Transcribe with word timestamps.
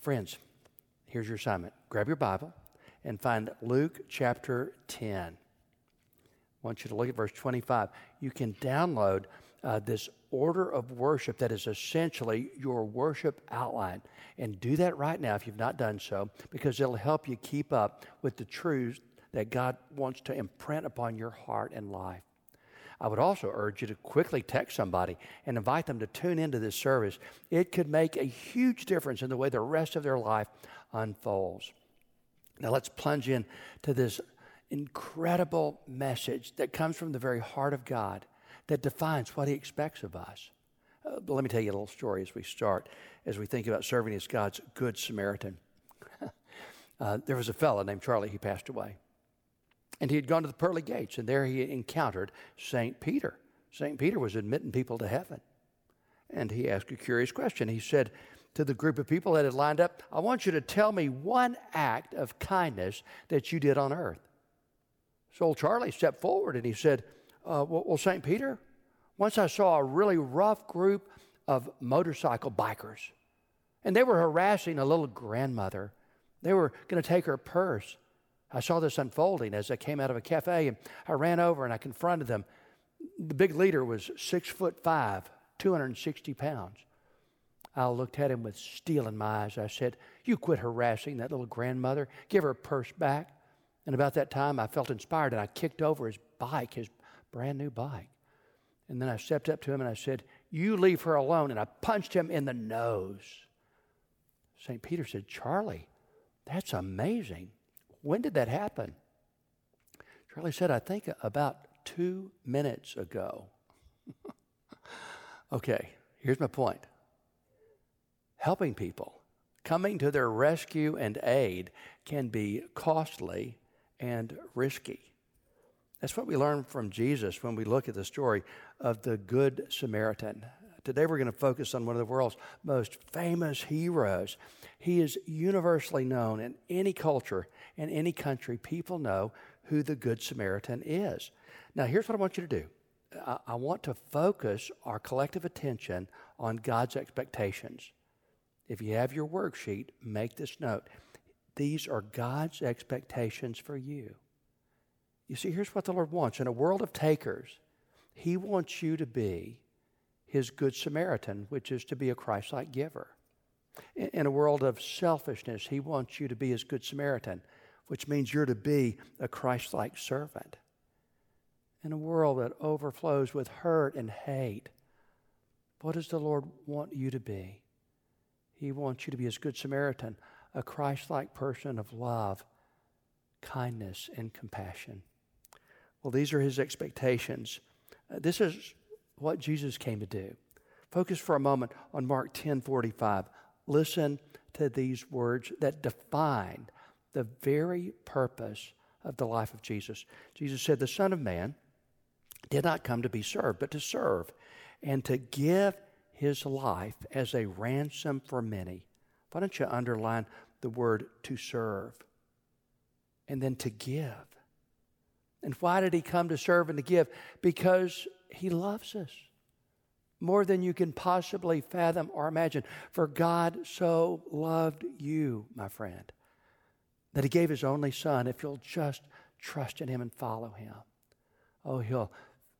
Friends, 0.00 0.38
here's 1.08 1.28
your 1.28 1.36
assignment 1.36 1.74
grab 1.90 2.06
your 2.06 2.16
Bible 2.16 2.54
and 3.04 3.20
find 3.20 3.50
Luke 3.60 4.00
chapter 4.08 4.72
10. 4.88 5.36
I 5.36 5.36
want 6.62 6.84
you 6.84 6.88
to 6.88 6.94
look 6.94 7.10
at 7.10 7.14
verse 7.14 7.32
25. 7.32 7.90
You 8.20 8.30
can 8.30 8.54
download 8.54 9.24
uh, 9.62 9.80
this 9.80 10.08
order 10.30 10.70
of 10.70 10.92
worship 10.92 11.36
that 11.38 11.52
is 11.52 11.66
essentially 11.66 12.50
your 12.56 12.84
worship 12.84 13.42
outline. 13.50 14.00
And 14.38 14.58
do 14.58 14.74
that 14.76 14.96
right 14.96 15.20
now 15.20 15.34
if 15.34 15.46
you've 15.46 15.58
not 15.58 15.76
done 15.76 15.98
so, 15.98 16.30
because 16.48 16.80
it'll 16.80 16.94
help 16.96 17.28
you 17.28 17.36
keep 17.36 17.70
up 17.70 18.06
with 18.22 18.38
the 18.38 18.46
truths 18.46 19.00
that 19.32 19.50
God 19.50 19.76
wants 19.94 20.22
to 20.22 20.34
imprint 20.34 20.86
upon 20.86 21.18
your 21.18 21.30
heart 21.30 21.72
and 21.74 21.92
life. 21.92 22.22
I 23.00 23.08
would 23.08 23.18
also 23.18 23.50
urge 23.52 23.80
you 23.80 23.88
to 23.88 23.94
quickly 23.94 24.42
text 24.42 24.76
somebody 24.76 25.16
and 25.46 25.56
invite 25.56 25.86
them 25.86 25.98
to 26.00 26.06
tune 26.06 26.38
into 26.38 26.58
this 26.58 26.76
service. 26.76 27.18
It 27.50 27.72
could 27.72 27.88
make 27.88 28.16
a 28.16 28.24
huge 28.24 28.84
difference 28.84 29.22
in 29.22 29.30
the 29.30 29.36
way 29.36 29.48
the 29.48 29.60
rest 29.60 29.96
of 29.96 30.02
their 30.02 30.18
life 30.18 30.48
unfolds. 30.92 31.72
Now 32.58 32.70
let's 32.70 32.90
plunge 32.90 33.28
in 33.28 33.46
to 33.82 33.94
this 33.94 34.20
incredible 34.70 35.80
message 35.88 36.54
that 36.56 36.72
comes 36.72 36.96
from 36.96 37.12
the 37.12 37.18
very 37.18 37.40
heart 37.40 37.72
of 37.72 37.84
God 37.84 38.26
that 38.66 38.82
defines 38.82 39.36
what 39.36 39.48
He 39.48 39.54
expects 39.54 40.02
of 40.02 40.14
us. 40.14 40.50
Uh, 41.04 41.20
but 41.20 41.32
let 41.32 41.42
me 41.42 41.48
tell 41.48 41.60
you 41.60 41.70
a 41.70 41.72
little 41.72 41.86
story 41.86 42.20
as 42.20 42.34
we 42.34 42.42
start, 42.42 42.88
as 43.24 43.38
we 43.38 43.46
think 43.46 43.66
about 43.66 43.84
serving 43.84 44.14
as 44.14 44.26
God's 44.26 44.60
good 44.74 44.98
Samaritan. 44.98 45.56
uh, 47.00 47.18
there 47.24 47.36
was 47.36 47.48
a 47.48 47.54
fellow 47.54 47.82
named 47.82 48.02
Charlie, 48.02 48.28
he 48.28 48.36
passed 48.36 48.68
away. 48.68 48.96
And 50.00 50.10
he 50.10 50.16
had 50.16 50.26
gone 50.26 50.42
to 50.42 50.48
the 50.48 50.54
pearly 50.54 50.82
gates, 50.82 51.18
and 51.18 51.28
there 51.28 51.44
he 51.44 51.62
encountered 51.70 52.32
St. 52.56 52.98
Peter. 53.00 53.38
St. 53.70 53.98
Peter 53.98 54.18
was 54.18 54.34
admitting 54.34 54.72
people 54.72 54.98
to 54.98 55.08
heaven. 55.08 55.40
And 56.30 56.50
he 56.50 56.68
asked 56.70 56.90
a 56.90 56.96
curious 56.96 57.32
question. 57.32 57.68
He 57.68 57.80
said 57.80 58.10
to 58.54 58.64
the 58.64 58.74
group 58.74 58.98
of 58.98 59.06
people 59.06 59.32
that 59.32 59.44
had 59.44 59.54
lined 59.54 59.80
up, 59.80 60.02
I 60.12 60.20
want 60.20 60.46
you 60.46 60.52
to 60.52 60.60
tell 60.60 60.92
me 60.92 61.08
one 61.08 61.56
act 61.74 62.14
of 62.14 62.38
kindness 62.38 63.02
that 63.28 63.52
you 63.52 63.60
did 63.60 63.78
on 63.78 63.92
earth. 63.92 64.20
So 65.32 65.46
old 65.46 65.58
Charlie 65.58 65.92
stepped 65.92 66.20
forward 66.20 66.56
and 66.56 66.64
he 66.64 66.72
said, 66.72 67.04
uh, 67.44 67.64
Well, 67.68 67.84
well 67.86 67.98
St. 67.98 68.22
Peter, 68.22 68.58
once 69.18 69.38
I 69.38 69.46
saw 69.46 69.76
a 69.76 69.84
really 69.84 70.16
rough 70.16 70.66
group 70.66 71.08
of 71.46 71.70
motorcycle 71.80 72.50
bikers, 72.50 73.10
and 73.84 73.94
they 73.94 74.02
were 74.02 74.18
harassing 74.18 74.78
a 74.78 74.84
little 74.84 75.06
grandmother. 75.06 75.92
They 76.42 76.52
were 76.52 76.72
going 76.88 77.02
to 77.02 77.08
take 77.08 77.26
her 77.26 77.36
purse. 77.36 77.96
I 78.52 78.60
saw 78.60 78.80
this 78.80 78.98
unfolding 78.98 79.54
as 79.54 79.70
I 79.70 79.76
came 79.76 80.00
out 80.00 80.10
of 80.10 80.16
a 80.16 80.20
cafe, 80.20 80.68
and 80.68 80.76
I 81.06 81.12
ran 81.12 81.38
over 81.40 81.64
and 81.64 81.72
I 81.72 81.78
confronted 81.78 82.26
them. 82.26 82.44
The 83.18 83.34
big 83.34 83.54
leader 83.54 83.84
was 83.84 84.10
six 84.16 84.48
foot 84.48 84.82
five, 84.82 85.30
260 85.58 86.34
pounds. 86.34 86.78
I 87.76 87.86
looked 87.88 88.18
at 88.18 88.30
him 88.30 88.42
with 88.42 88.56
steel 88.56 89.06
in 89.06 89.16
my 89.16 89.44
eyes. 89.44 89.58
I 89.58 89.68
said, 89.68 89.96
You 90.24 90.36
quit 90.36 90.58
harassing 90.58 91.18
that 91.18 91.30
little 91.30 91.46
grandmother. 91.46 92.08
Give 92.28 92.42
her 92.42 92.50
a 92.50 92.54
purse 92.54 92.92
back. 92.98 93.36
And 93.86 93.94
about 93.94 94.14
that 94.14 94.30
time, 94.30 94.58
I 94.58 94.66
felt 94.66 94.90
inspired 94.90 95.32
and 95.32 95.40
I 95.40 95.46
kicked 95.46 95.80
over 95.80 96.06
his 96.06 96.18
bike, 96.38 96.74
his 96.74 96.88
brand 97.32 97.58
new 97.58 97.70
bike. 97.70 98.10
And 98.88 99.00
then 99.00 99.08
I 99.08 99.16
stepped 99.16 99.48
up 99.48 99.60
to 99.62 99.72
him 99.72 99.80
and 99.80 99.88
I 99.88 99.94
said, 99.94 100.24
You 100.50 100.76
leave 100.76 101.02
her 101.02 101.14
alone. 101.14 101.50
And 101.50 101.60
I 101.60 101.64
punched 101.64 102.14
him 102.14 102.30
in 102.30 102.44
the 102.44 102.54
nose. 102.54 103.22
St. 104.66 104.82
Peter 104.82 105.04
said, 105.04 105.26
Charlie, 105.28 105.88
that's 106.44 106.72
amazing. 106.72 107.50
When 108.02 108.22
did 108.22 108.34
that 108.34 108.48
happen? 108.48 108.94
Charlie 110.32 110.52
said, 110.52 110.70
I 110.70 110.78
think 110.78 111.08
about 111.22 111.66
two 111.84 112.30
minutes 112.46 112.96
ago. 112.96 113.46
okay, 115.52 115.90
here's 116.18 116.40
my 116.40 116.46
point 116.46 116.86
helping 118.36 118.74
people, 118.74 119.20
coming 119.64 119.98
to 119.98 120.10
their 120.10 120.30
rescue 120.30 120.96
and 120.96 121.18
aid 121.22 121.70
can 122.06 122.28
be 122.28 122.62
costly 122.74 123.58
and 123.98 124.38
risky. 124.54 125.12
That's 126.00 126.16
what 126.16 126.26
we 126.26 126.38
learn 126.38 126.64
from 126.64 126.88
Jesus 126.88 127.42
when 127.42 127.54
we 127.54 127.64
look 127.64 127.86
at 127.86 127.94
the 127.94 128.04
story 128.04 128.42
of 128.80 129.02
the 129.02 129.18
Good 129.18 129.66
Samaritan. 129.68 130.46
Today 130.84 131.06
we're 131.06 131.18
going 131.18 131.26
to 131.26 131.32
focus 131.32 131.74
on 131.74 131.84
one 131.84 131.96
of 131.96 131.98
the 131.98 132.04
world's 132.04 132.36
most 132.64 132.98
famous 133.12 133.62
heroes. 133.62 134.36
He 134.78 135.00
is 135.00 135.18
universally 135.26 136.04
known 136.04 136.40
in 136.40 136.54
any 136.68 136.92
culture, 136.92 137.48
in 137.76 137.90
any 137.90 138.12
country. 138.12 138.56
People 138.56 138.98
know 138.98 139.32
who 139.64 139.82
the 139.82 139.96
Good 139.96 140.22
Samaritan 140.22 140.82
is. 140.84 141.30
Now, 141.74 141.84
here's 141.84 142.08
what 142.08 142.16
I 142.16 142.20
want 142.20 142.36
you 142.36 142.46
to 142.46 142.60
do 142.60 142.66
I, 143.46 143.54
want 143.56 143.82
to 143.84 143.94
focus 143.94 144.70
our 144.84 144.98
collective 144.98 145.44
attention 145.44 146.08
on 146.38 146.56
God's 146.56 146.96
expectations. 146.96 147.90
If 148.68 148.80
you 148.80 148.94
have 148.94 149.12
your 149.12 149.26
worksheet, 149.26 149.88
make 150.02 150.36
this 150.36 150.60
note. 150.60 150.84
These 151.56 151.88
are 151.88 152.02
God's 152.02 152.62
expectations 152.62 153.58
for 153.58 153.76
you. 153.76 154.14
You 155.28 155.36
see, 155.36 155.50
here's 155.50 155.74
what 155.74 155.84
the 155.84 155.92
Lord 155.92 156.12
wants. 156.12 156.40
In 156.40 156.46
a 156.46 156.52
world 156.52 156.82
of 156.82 156.92
takers, 156.92 157.58
He 158.14 158.36
wants 158.36 158.82
you 158.82 158.96
to 158.96 159.06
be 159.06 159.58
his 160.30 160.50
Good 160.50 160.76
Samaritan, 160.76 161.46
which 161.48 161.72
is 161.72 161.84
to 161.86 161.96
be 161.96 162.10
a 162.10 162.14
Christ 162.14 162.52
like 162.52 162.70
giver. 162.70 163.08
In 163.96 164.26
a 164.26 164.30
world 164.30 164.62
of 164.62 164.80
selfishness, 164.80 165.66
he 165.66 165.80
wants 165.80 166.20
you 166.20 166.28
to 166.28 166.36
be 166.36 166.50
his 166.50 166.62
Good 166.62 166.84
Samaritan, 166.84 167.42
which 167.88 168.06
means 168.06 168.32
you're 168.32 168.46
to 168.46 168.54
be 168.54 168.98
a 169.18 169.26
Christ 169.26 169.74
like 169.74 169.98
servant. 169.98 170.56
In 171.82 171.92
a 171.92 171.96
world 171.96 172.38
that 172.38 172.52
overflows 172.60 173.34
with 173.34 173.48
hurt 173.48 173.96
and 173.96 174.08
hate, 174.08 174.68
what 175.80 175.94
does 175.94 176.08
the 176.08 176.20
Lord 176.20 176.44
want 176.64 176.94
you 176.94 177.10
to 177.10 177.20
be? 177.20 177.62
He 178.54 178.70
wants 178.70 179.06
you 179.06 179.10
to 179.10 179.16
be 179.16 179.24
his 179.24 179.38
Good 179.38 179.56
Samaritan, 179.56 180.16
a 180.54 180.62
Christ 180.62 181.10
like 181.10 181.34
person 181.34 181.76
of 181.76 181.92
love, 181.92 182.44
kindness, 183.40 184.08
and 184.16 184.32
compassion. 184.32 185.02
Well, 186.02 186.12
these 186.12 186.32
are 186.32 186.40
his 186.40 186.60
expectations. 186.60 187.58
Uh, 188.14 188.18
this 188.20 188.40
is 188.40 188.74
what 189.20 189.38
Jesus 189.38 189.78
came 189.78 190.00
to 190.00 190.06
do. 190.06 190.36
Focus 190.90 191.18
for 191.18 191.36
a 191.36 191.40
moment 191.40 191.72
on 191.94 192.06
Mark 192.06 192.32
10 192.32 192.60
45. 192.60 193.28
Listen 193.66 194.18
to 194.54 194.68
these 194.68 195.10
words 195.10 195.52
that 195.60 195.82
define 195.82 196.68
the 197.12 197.26
very 197.42 197.92
purpose 198.04 198.72
of 199.04 199.16
the 199.16 199.26
life 199.26 199.54
of 199.54 199.62
Jesus. 199.62 200.04
Jesus 200.34 200.62
said, 200.62 200.78
The 200.78 200.86
Son 200.86 201.12
of 201.12 201.20
Man 201.20 201.54
did 202.48 202.64
not 202.64 202.84
come 202.84 203.02
to 203.02 203.08
be 203.08 203.22
served, 203.22 203.58
but 203.58 203.70
to 203.70 203.80
serve 203.80 204.32
and 204.82 205.04
to 205.04 205.16
give 205.16 205.74
his 206.12 206.44
life 206.44 206.96
as 207.12 207.34
a 207.34 207.46
ransom 207.46 208.20
for 208.24 208.42
many. 208.42 208.84
Why 209.30 209.40
don't 209.40 209.58
you 209.58 209.66
underline 209.68 210.26
the 210.60 210.68
word 210.68 211.06
to 211.24 211.36
serve 211.36 211.94
and 213.28 213.40
then 213.40 213.56
to 213.56 213.70
give? 213.70 214.26
And 215.42 215.54
why 215.60 215.80
did 215.80 215.94
he 215.94 216.02
come 216.02 216.28
to 216.28 216.36
serve 216.36 216.68
and 216.68 216.76
to 216.76 216.82
give? 216.82 217.08
Because 217.40 218.06
he 218.32 218.50
loves 218.50 218.94
us 218.94 219.10
more 220.20 220.44
than 220.44 220.62
you 220.62 220.74
can 220.74 220.92
possibly 220.92 221.60
fathom 221.60 222.10
or 222.12 222.28
imagine. 222.28 222.62
For 222.92 223.06
God 223.06 223.60
so 223.64 224.22
loved 224.30 224.84
you, 224.98 225.46
my 225.54 225.68
friend, 225.68 226.12
that 227.14 227.24
He 227.24 227.30
gave 227.30 227.48
His 227.48 227.64
only 227.64 227.90
Son. 227.90 228.26
If 228.26 228.42
you'll 228.42 228.60
just 228.62 229.02
trust 229.38 229.80
in 229.80 229.88
Him 229.88 230.00
and 230.00 230.12
follow 230.12 230.50
Him, 230.50 230.74
oh, 231.64 231.78
He'll 231.78 232.12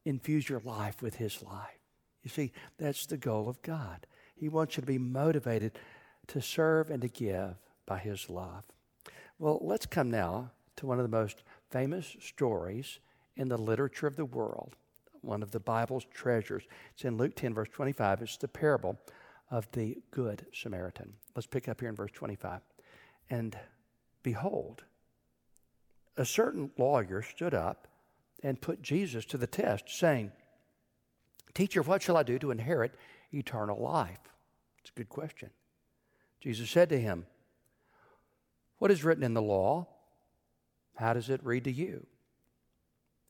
infuse 0.05 0.49
your 0.49 0.61
life 0.61 1.03
with 1.03 1.17
His 1.17 1.43
life. 1.43 1.79
You 2.23 2.31
see, 2.31 2.53
that's 2.79 3.07
the 3.07 3.17
goal 3.17 3.49
of 3.49 3.63
God. 3.63 4.07
He 4.35 4.49
wants 4.49 4.77
you 4.77 4.81
to 4.81 4.87
be 4.87 4.99
motivated 4.99 5.79
to 6.29 6.41
serve 6.41 6.91
and 6.91 7.03
to 7.03 7.09
give 7.09 7.57
by 7.87 7.99
His 7.99 8.31
love. 8.31 8.65
Well, 9.39 9.59
let's 9.63 9.87
come 9.87 10.11
now 10.11 10.53
to 10.77 10.87
one 10.87 10.99
of 10.99 11.05
the 11.05 11.17
most 11.17 11.43
famous 11.71 12.17
stories 12.21 13.01
in 13.37 13.49
the 13.49 13.59
literature 13.59 14.07
of 14.07 14.17
the 14.17 14.25
world 14.25 14.77
one 15.23 15.43
of 15.43 15.51
the 15.51 15.61
Bible's 15.61 16.07
treasures. 16.13 16.65
It's 16.95 17.05
in 17.05 17.17
Luke 17.17 17.35
10, 17.37 17.55
verse 17.55 17.69
25. 17.73 18.23
It's 18.23 18.37
the 18.37 18.49
parable 18.49 18.99
of 19.51 19.71
the 19.73 19.99
Good 20.11 20.47
Samaritan. 20.53 21.15
Let's 21.35 21.47
pick 21.47 21.69
up 21.69 21.81
here 21.81 21.89
in 21.89 21.97
verse 21.97 22.13
25. 22.13 22.61
And 23.29 23.59
behold, 24.23 24.85
a 26.17 26.25
certain 26.25 26.71
lawyer 26.79 27.23
stood 27.23 27.55
up 27.55 27.89
and 28.43 28.61
put 28.61 28.83
Jesus 28.83 29.25
to 29.27 29.39
the 29.39 29.47
test, 29.47 29.85
saying, 29.89 30.33
Teacher, 31.55 31.83
what 31.83 32.03
shall 32.03 32.17
I 32.17 32.23
do 32.23 32.39
to 32.39 32.51
inherit 32.51 32.95
eternal 33.33 33.81
life? 33.81 34.19
It's 34.81 34.91
a 34.91 34.99
good 34.99 35.09
question. 35.09 35.51
Jesus 36.41 36.71
said 36.71 36.89
to 36.89 37.01
him, 37.01 37.27
What 38.79 38.91
is 38.91 39.05
written 39.05 39.25
in 39.25 39.35
the 39.35 39.43
law? 39.43 39.89
How 40.97 41.13
does 41.13 41.31
it 41.31 41.45
read 41.45 41.65
to 41.65 41.73
you? 41.73 42.07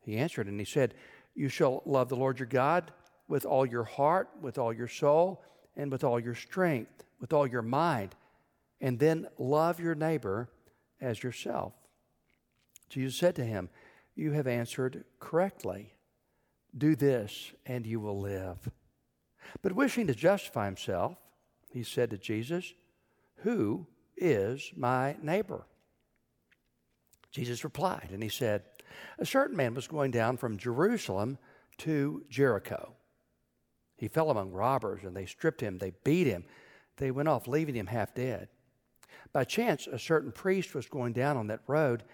He 0.00 0.17
answered 0.17 0.47
and 0.47 0.59
he 0.59 0.65
said, 0.65 0.94
you 1.35 1.49
shall 1.49 1.82
love 1.85 2.09
the 2.09 2.17
Lord 2.17 2.38
your 2.38 2.47
God 2.47 2.91
with 3.29 3.44
all 3.44 3.65
your 3.65 3.85
heart, 3.85 4.29
with 4.41 4.59
all 4.59 4.73
your 4.73 4.88
soul, 4.88 5.43
and 5.77 5.91
with 5.91 6.05
all 6.05 6.19
your 6.19 6.35
strength, 6.35 7.05
with 7.21 7.32
all 7.32 7.47
your 7.47 7.62
mind, 7.62 8.15
and 8.81 8.99
then 8.99 9.29
love 9.38 9.79
your 9.79 9.94
neighbor 9.94 10.49
as 11.00 11.23
yourself. 11.23 11.73
Jesus 12.88 13.17
said 13.17 13.37
to 13.37 13.44
him, 13.44 13.69
You 14.15 14.32
have 14.32 14.47
answered 14.47 15.05
correctly. 15.21 15.94
Do 16.77 16.94
this, 16.97 17.53
and 17.67 17.87
you 17.87 18.00
will 18.00 18.21
live. 18.21 18.71
But 19.62 19.73
wishing 19.73 20.06
to 20.06 20.15
justify 20.15 20.67
himself, 20.67 21.17
he 21.71 21.82
said 21.82 22.11
to 22.11 22.19
Jesus, 22.19 22.75
Who 23.43 23.87
is 24.17 24.73
my 24.77 25.17
neighbor? 25.23 25.65
Jesus 27.31 27.65
replied, 27.65 28.09
and 28.12 28.23
he 28.23 28.29
said, 28.29 28.62
A 29.19 29.27
certain 29.27 29.56
man 29.56 29.75
was 29.75 29.87
going 29.87 30.11
down 30.11 30.37
from 30.37 30.56
Jerusalem 30.56 31.38
to 31.79 32.25
Jericho. 32.29 32.94
He 33.97 34.09
fell 34.09 34.31
among 34.31 34.53
robbers, 34.53 35.05
and 35.05 35.17
they 35.17 35.27
stripped 35.27 35.61
him, 35.61 35.79
they 35.79 35.93
beat 36.05 36.27
him, 36.27 36.44
they 36.97 37.11
went 37.11 37.29
off, 37.29 37.47
leaving 37.47 37.75
him 37.75 37.87
half 37.87 38.15
dead. 38.15 38.49
By 39.32 39.44
chance, 39.44 39.87
a 39.87 39.99
certain 39.99 40.32
priest 40.32 40.75
was 40.75 40.87
going 40.87 41.12
down 41.12 41.37
on 41.37 41.47
that 41.49 41.61
road, 41.67 42.05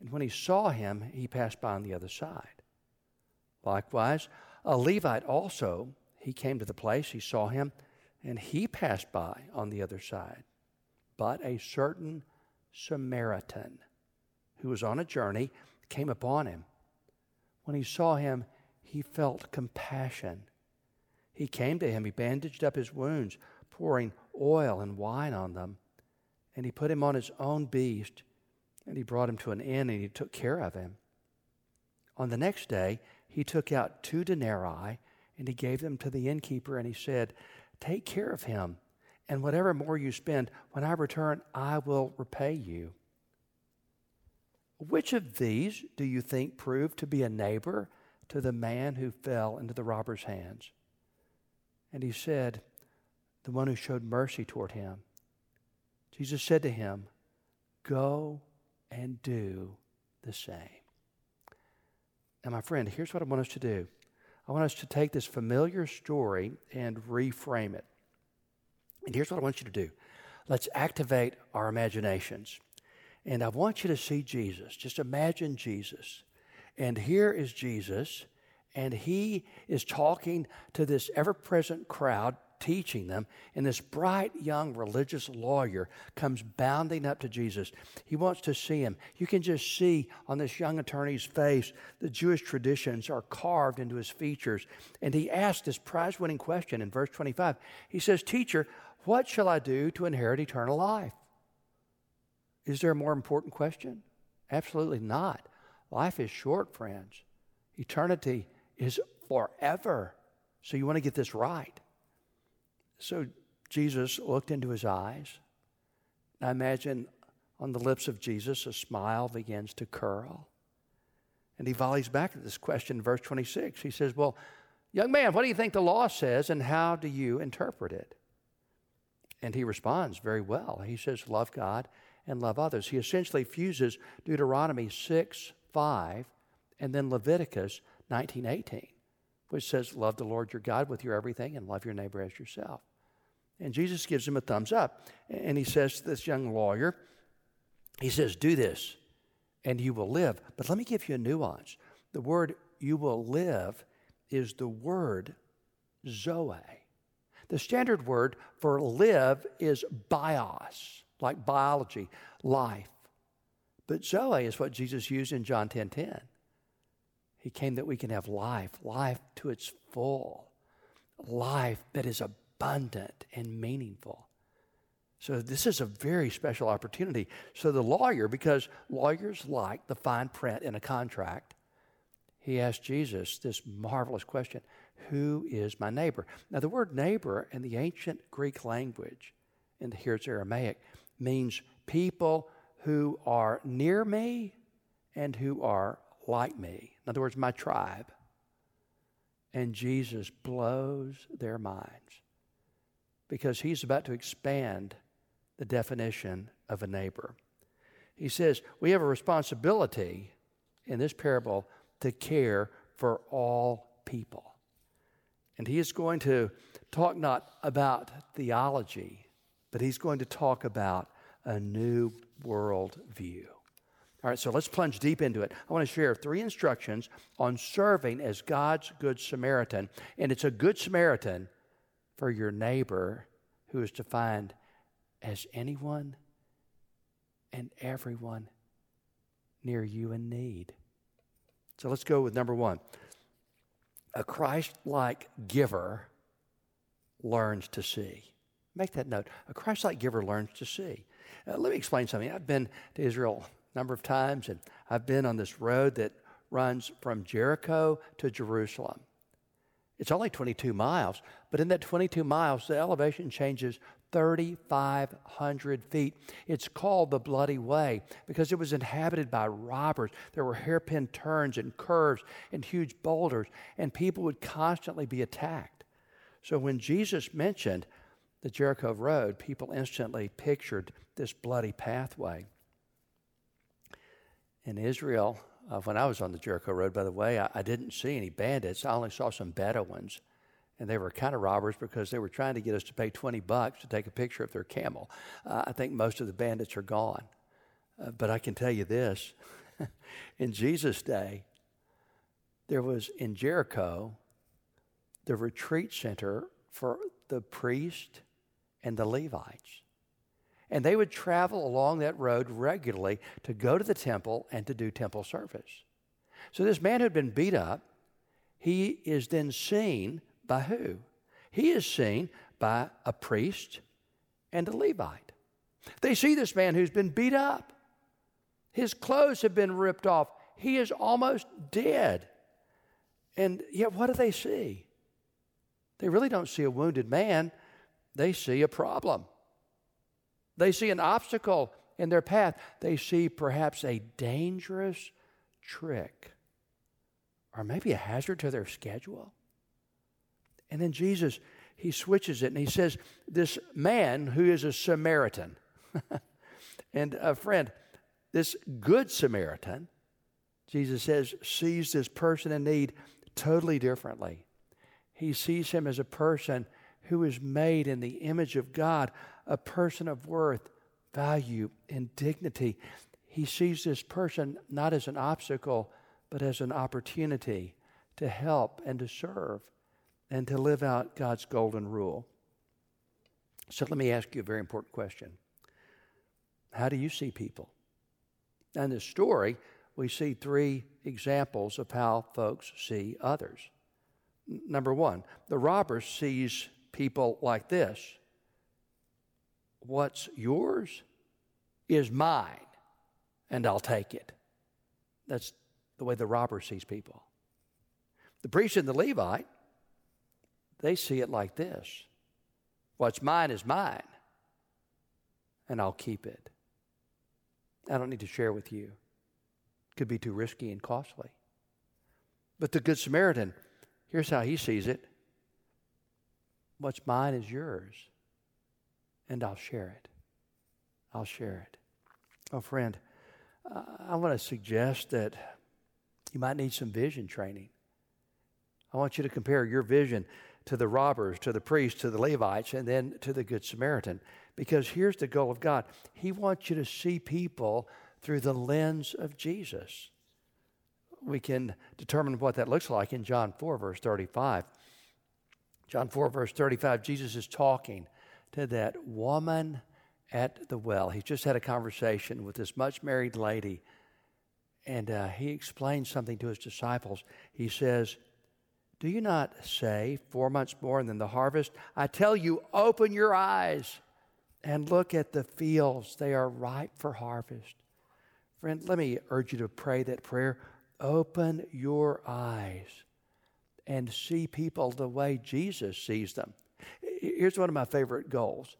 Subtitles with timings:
[0.00, 2.62] and when he saw him, he passed by on the other side.
[3.64, 4.28] Likewise,
[4.64, 7.72] a Levite also, he came to the place, he saw him,
[8.22, 10.44] and he passed by on the other side.
[11.16, 12.22] But a certain
[12.72, 13.78] Samaritan
[14.62, 15.50] who was on a journey
[15.88, 16.64] came upon him.
[17.64, 18.44] When he saw him,
[18.80, 20.44] he felt compassion.
[21.32, 23.38] He came to him, he bandaged up his wounds,
[23.70, 25.78] pouring oil and wine on them.
[26.56, 28.22] And he put him on his own beast,
[28.86, 30.96] and he brought him to an inn, and he took care of him.
[32.16, 34.98] On the next day, he took out two denarii,
[35.38, 37.32] and he gave them to the innkeeper, and he said,
[37.80, 38.76] Take care of him,
[39.28, 42.92] and whatever more you spend, when I return, I will repay you.
[44.88, 47.90] Which of these do you think proved to be a neighbor
[48.30, 50.72] to the man who fell into the robber's hands?
[51.92, 52.62] And he said,
[53.44, 55.00] The one who showed mercy toward him.
[56.16, 57.08] Jesus said to him,
[57.82, 58.40] Go
[58.90, 59.76] and do
[60.22, 60.56] the same.
[62.42, 63.86] Now, my friend, here's what I want us to do
[64.48, 67.84] I want us to take this familiar story and reframe it.
[69.04, 69.90] And here's what I want you to do
[70.48, 72.58] let's activate our imaginations.
[73.26, 74.76] And I want you to see Jesus.
[74.76, 76.22] Just imagine Jesus.
[76.78, 78.24] And here is Jesus,
[78.74, 83.26] and he is talking to this ever present crowd, teaching them.
[83.54, 87.72] And this bright young religious lawyer comes bounding up to Jesus.
[88.06, 88.96] He wants to see him.
[89.16, 93.96] You can just see on this young attorney's face the Jewish traditions are carved into
[93.96, 94.66] his features.
[95.02, 97.56] And he asks this prize winning question in verse 25.
[97.90, 98.66] He says, Teacher,
[99.04, 101.12] what shall I do to inherit eternal life?
[102.66, 104.02] Is there a more important question?
[104.50, 105.46] Absolutely not.
[105.90, 107.24] Life is short, friends.
[107.76, 108.46] Eternity
[108.78, 110.14] is forever.
[110.62, 111.78] So you want to get this right.
[112.98, 113.26] So
[113.68, 115.38] Jesus looked into his eyes.
[116.42, 117.06] I imagine
[117.58, 120.48] on the lips of Jesus a smile begins to curl.
[121.58, 123.82] And he volleys back at this question in verse 26.
[123.82, 124.36] He says, Well,
[124.92, 128.14] young man, what do you think the law says and how do you interpret it?
[129.42, 130.82] And he responds very well.
[130.86, 131.88] He says, Love God
[132.26, 132.88] and love others.
[132.88, 136.26] He essentially fuses Deuteronomy 6 5
[136.80, 137.80] and then Leviticus
[138.10, 138.86] 19 18,
[139.48, 142.38] which says, Love the Lord your God with your everything and love your neighbor as
[142.38, 142.80] yourself.
[143.60, 145.06] And Jesus gives him a thumbs up.
[145.28, 146.96] And he says to this young lawyer,
[148.00, 148.96] He says, Do this
[149.64, 150.40] and you will live.
[150.56, 151.76] But let me give you a nuance.
[152.12, 153.84] The word you will live
[154.30, 155.34] is the word
[156.08, 156.56] zoe.
[157.48, 162.08] The standard word for live is bios like biology,
[162.42, 162.88] life.
[163.86, 166.20] But Zoe is what Jesus used in John 10 10.
[167.38, 170.50] He came that we can have life, life to its full,
[171.18, 174.26] life that is abundant and meaningful.
[175.18, 177.28] So, this is a very special opportunity.
[177.54, 181.54] So, the lawyer, because lawyers like the fine print in a contract,
[182.38, 184.62] he asked Jesus this marvelous question
[185.10, 186.26] Who is my neighbor?
[186.50, 189.34] Now, the word neighbor in the ancient Greek language,
[189.80, 190.80] and here it's Aramaic,
[191.20, 192.48] means people
[192.80, 194.54] who are near me
[195.14, 196.96] and who are like me.
[197.04, 198.10] In other words, my tribe.
[199.52, 202.22] And Jesus blows their minds
[203.28, 204.94] because he's about to expand
[205.58, 207.34] the definition of a neighbor.
[208.14, 210.32] He says, We have a responsibility
[210.86, 211.68] in this parable
[212.00, 214.54] to care for all people.
[215.58, 216.50] And he is going to
[216.90, 219.29] talk not about theology,
[219.70, 221.08] but he's going to talk about
[221.44, 222.12] a new
[222.42, 223.46] world view.
[224.22, 225.52] All right, so let's plunge deep into it.
[225.68, 227.08] I want to share three instructions
[227.38, 229.88] on serving as God's Good Samaritan.
[230.18, 231.48] And it's a Good Samaritan
[232.18, 233.26] for your neighbor
[233.68, 234.52] who is defined
[235.22, 236.16] as anyone
[237.50, 238.48] and everyone
[239.64, 240.74] near you in need.
[241.78, 242.78] So let's go with number one.
[244.14, 246.08] A Christ like giver
[247.22, 248.29] learns to see.
[248.80, 249.26] Make that note.
[249.46, 251.04] A Christ like giver learns to see.
[251.46, 252.32] Uh, let me explain something.
[252.32, 253.44] I've been to Israel
[253.74, 254.58] a number of times, and
[254.88, 256.12] I've been on this road that
[256.50, 259.00] runs from Jericho to Jerusalem.
[259.98, 261.20] It's only 22 miles,
[261.50, 263.78] but in that 22 miles, the elevation changes
[264.12, 266.14] 3,500 feet.
[266.46, 270.10] It's called the Bloody Way because it was inhabited by robbers.
[270.32, 275.84] There were hairpin turns and curves and huge boulders, and people would constantly be attacked.
[276.42, 277.86] So when Jesus mentioned
[278.42, 282.46] the Jericho Road, people instantly pictured this bloody pathway.
[284.64, 285.38] In Israel,
[285.70, 288.16] uh, when I was on the Jericho Road, by the way, I, I didn't see
[288.16, 288.84] any bandits.
[288.84, 290.20] I only saw some Bedouins
[290.80, 293.10] and they were kind of robbers because they were trying to get us to pay
[293.10, 295.10] 20 bucks to take a picture of their camel.
[295.46, 297.24] Uh, I think most of the bandits are gone.
[298.02, 299.34] Uh, but I can tell you this
[300.38, 301.44] in Jesus' day,
[302.68, 304.16] there was in Jericho
[305.26, 308.22] the retreat center for the priest
[308.82, 309.82] and the Levites.
[310.70, 314.74] And they would travel along that road regularly to go to the temple and to
[314.74, 315.84] do temple service.
[316.52, 317.82] So this man who had been beat up.
[318.58, 320.98] He is then seen by who?
[321.50, 323.80] He is seen by a priest
[324.52, 325.32] and a Levite.
[326.02, 327.72] They see this man who's been beat up.
[328.72, 330.28] His clothes have been ripped off.
[330.56, 332.28] He is almost dead.
[333.36, 334.84] And yet, what do they see?
[335.98, 337.52] They really don't see a wounded man,
[338.14, 339.24] they see a problem.
[340.56, 342.58] They see an obstacle in their path.
[342.80, 345.10] They see perhaps a dangerous
[345.62, 346.32] trick
[347.56, 349.32] or maybe a hazard to their schedule.
[350.70, 351.40] And then Jesus,
[351.76, 355.56] he switches it and he says, This man who is a Samaritan,
[356.94, 357.72] and a friend,
[358.32, 359.88] this good Samaritan,
[360.68, 362.92] Jesus says, sees this person in need
[363.34, 364.46] totally differently.
[365.12, 366.66] He sees him as a person
[367.10, 369.10] who is made in the image of God,
[369.44, 370.68] a person of worth,
[371.12, 372.78] value, and dignity.
[373.26, 375.90] He sees this person not as an obstacle,
[376.30, 377.74] but as an opportunity
[378.16, 379.60] to help and to serve
[380.30, 382.28] and to live out God's golden rule.
[383.70, 385.32] So let me ask you a very important question
[386.72, 387.70] How do you see people?
[388.76, 389.56] In this story,
[389.96, 393.58] we see three examples of how folks see others.
[394.46, 398.00] Number one, the robber sees people like this
[399.80, 401.02] What's yours
[401.88, 402.66] is mine,
[403.48, 404.32] and I'll take it.
[405.26, 405.52] That's
[405.98, 407.22] the way the robber sees people.
[408.42, 409.46] The priest and the Levite
[410.80, 412.04] they see it like this
[412.96, 414.02] What's mine is mine,
[415.68, 416.50] and I'll keep it.
[417.90, 418.84] I don't need to share with you.
[418.84, 421.30] It could be too risky and costly.
[422.58, 423.54] But the Good Samaritan,
[424.10, 425.06] here's how he sees it
[426.80, 427.94] What's mine is yours,
[429.28, 430.08] and I'll share it.
[431.12, 431.76] I'll share it.
[432.52, 432.96] Oh, friend,
[434.08, 435.34] I want to suggest that
[436.32, 437.68] you might need some vision training.
[438.94, 440.24] I want you to compare your vision
[440.64, 444.20] to the robbers, to the priests, to the Levites, and then to the Good Samaritan.
[444.56, 445.84] Because here's the goal of God
[446.14, 447.88] He wants you to see people
[448.22, 450.10] through the lens of Jesus.
[451.22, 454.64] We can determine what that looks like in John 4, verse 35.
[455.90, 458.06] John 4, verse 35, Jesus is talking
[458.52, 459.80] to that woman
[460.30, 461.10] at the well.
[461.10, 463.82] He just had a conversation with this much married lady,
[464.86, 467.24] and uh, he explains something to his disciples.
[467.52, 468.16] He says,
[469.00, 471.72] do you not say, Four months more than the harvest?
[471.96, 473.98] I tell you, open your eyes
[474.62, 476.14] and look at the fields.
[476.16, 477.74] They are ripe for harvest.
[478.60, 480.58] Friend, let me urge you to pray that prayer.
[481.00, 482.86] Open your eyes
[483.90, 486.54] and see people the way Jesus sees them.
[487.20, 488.76] Here's one of my favorite goals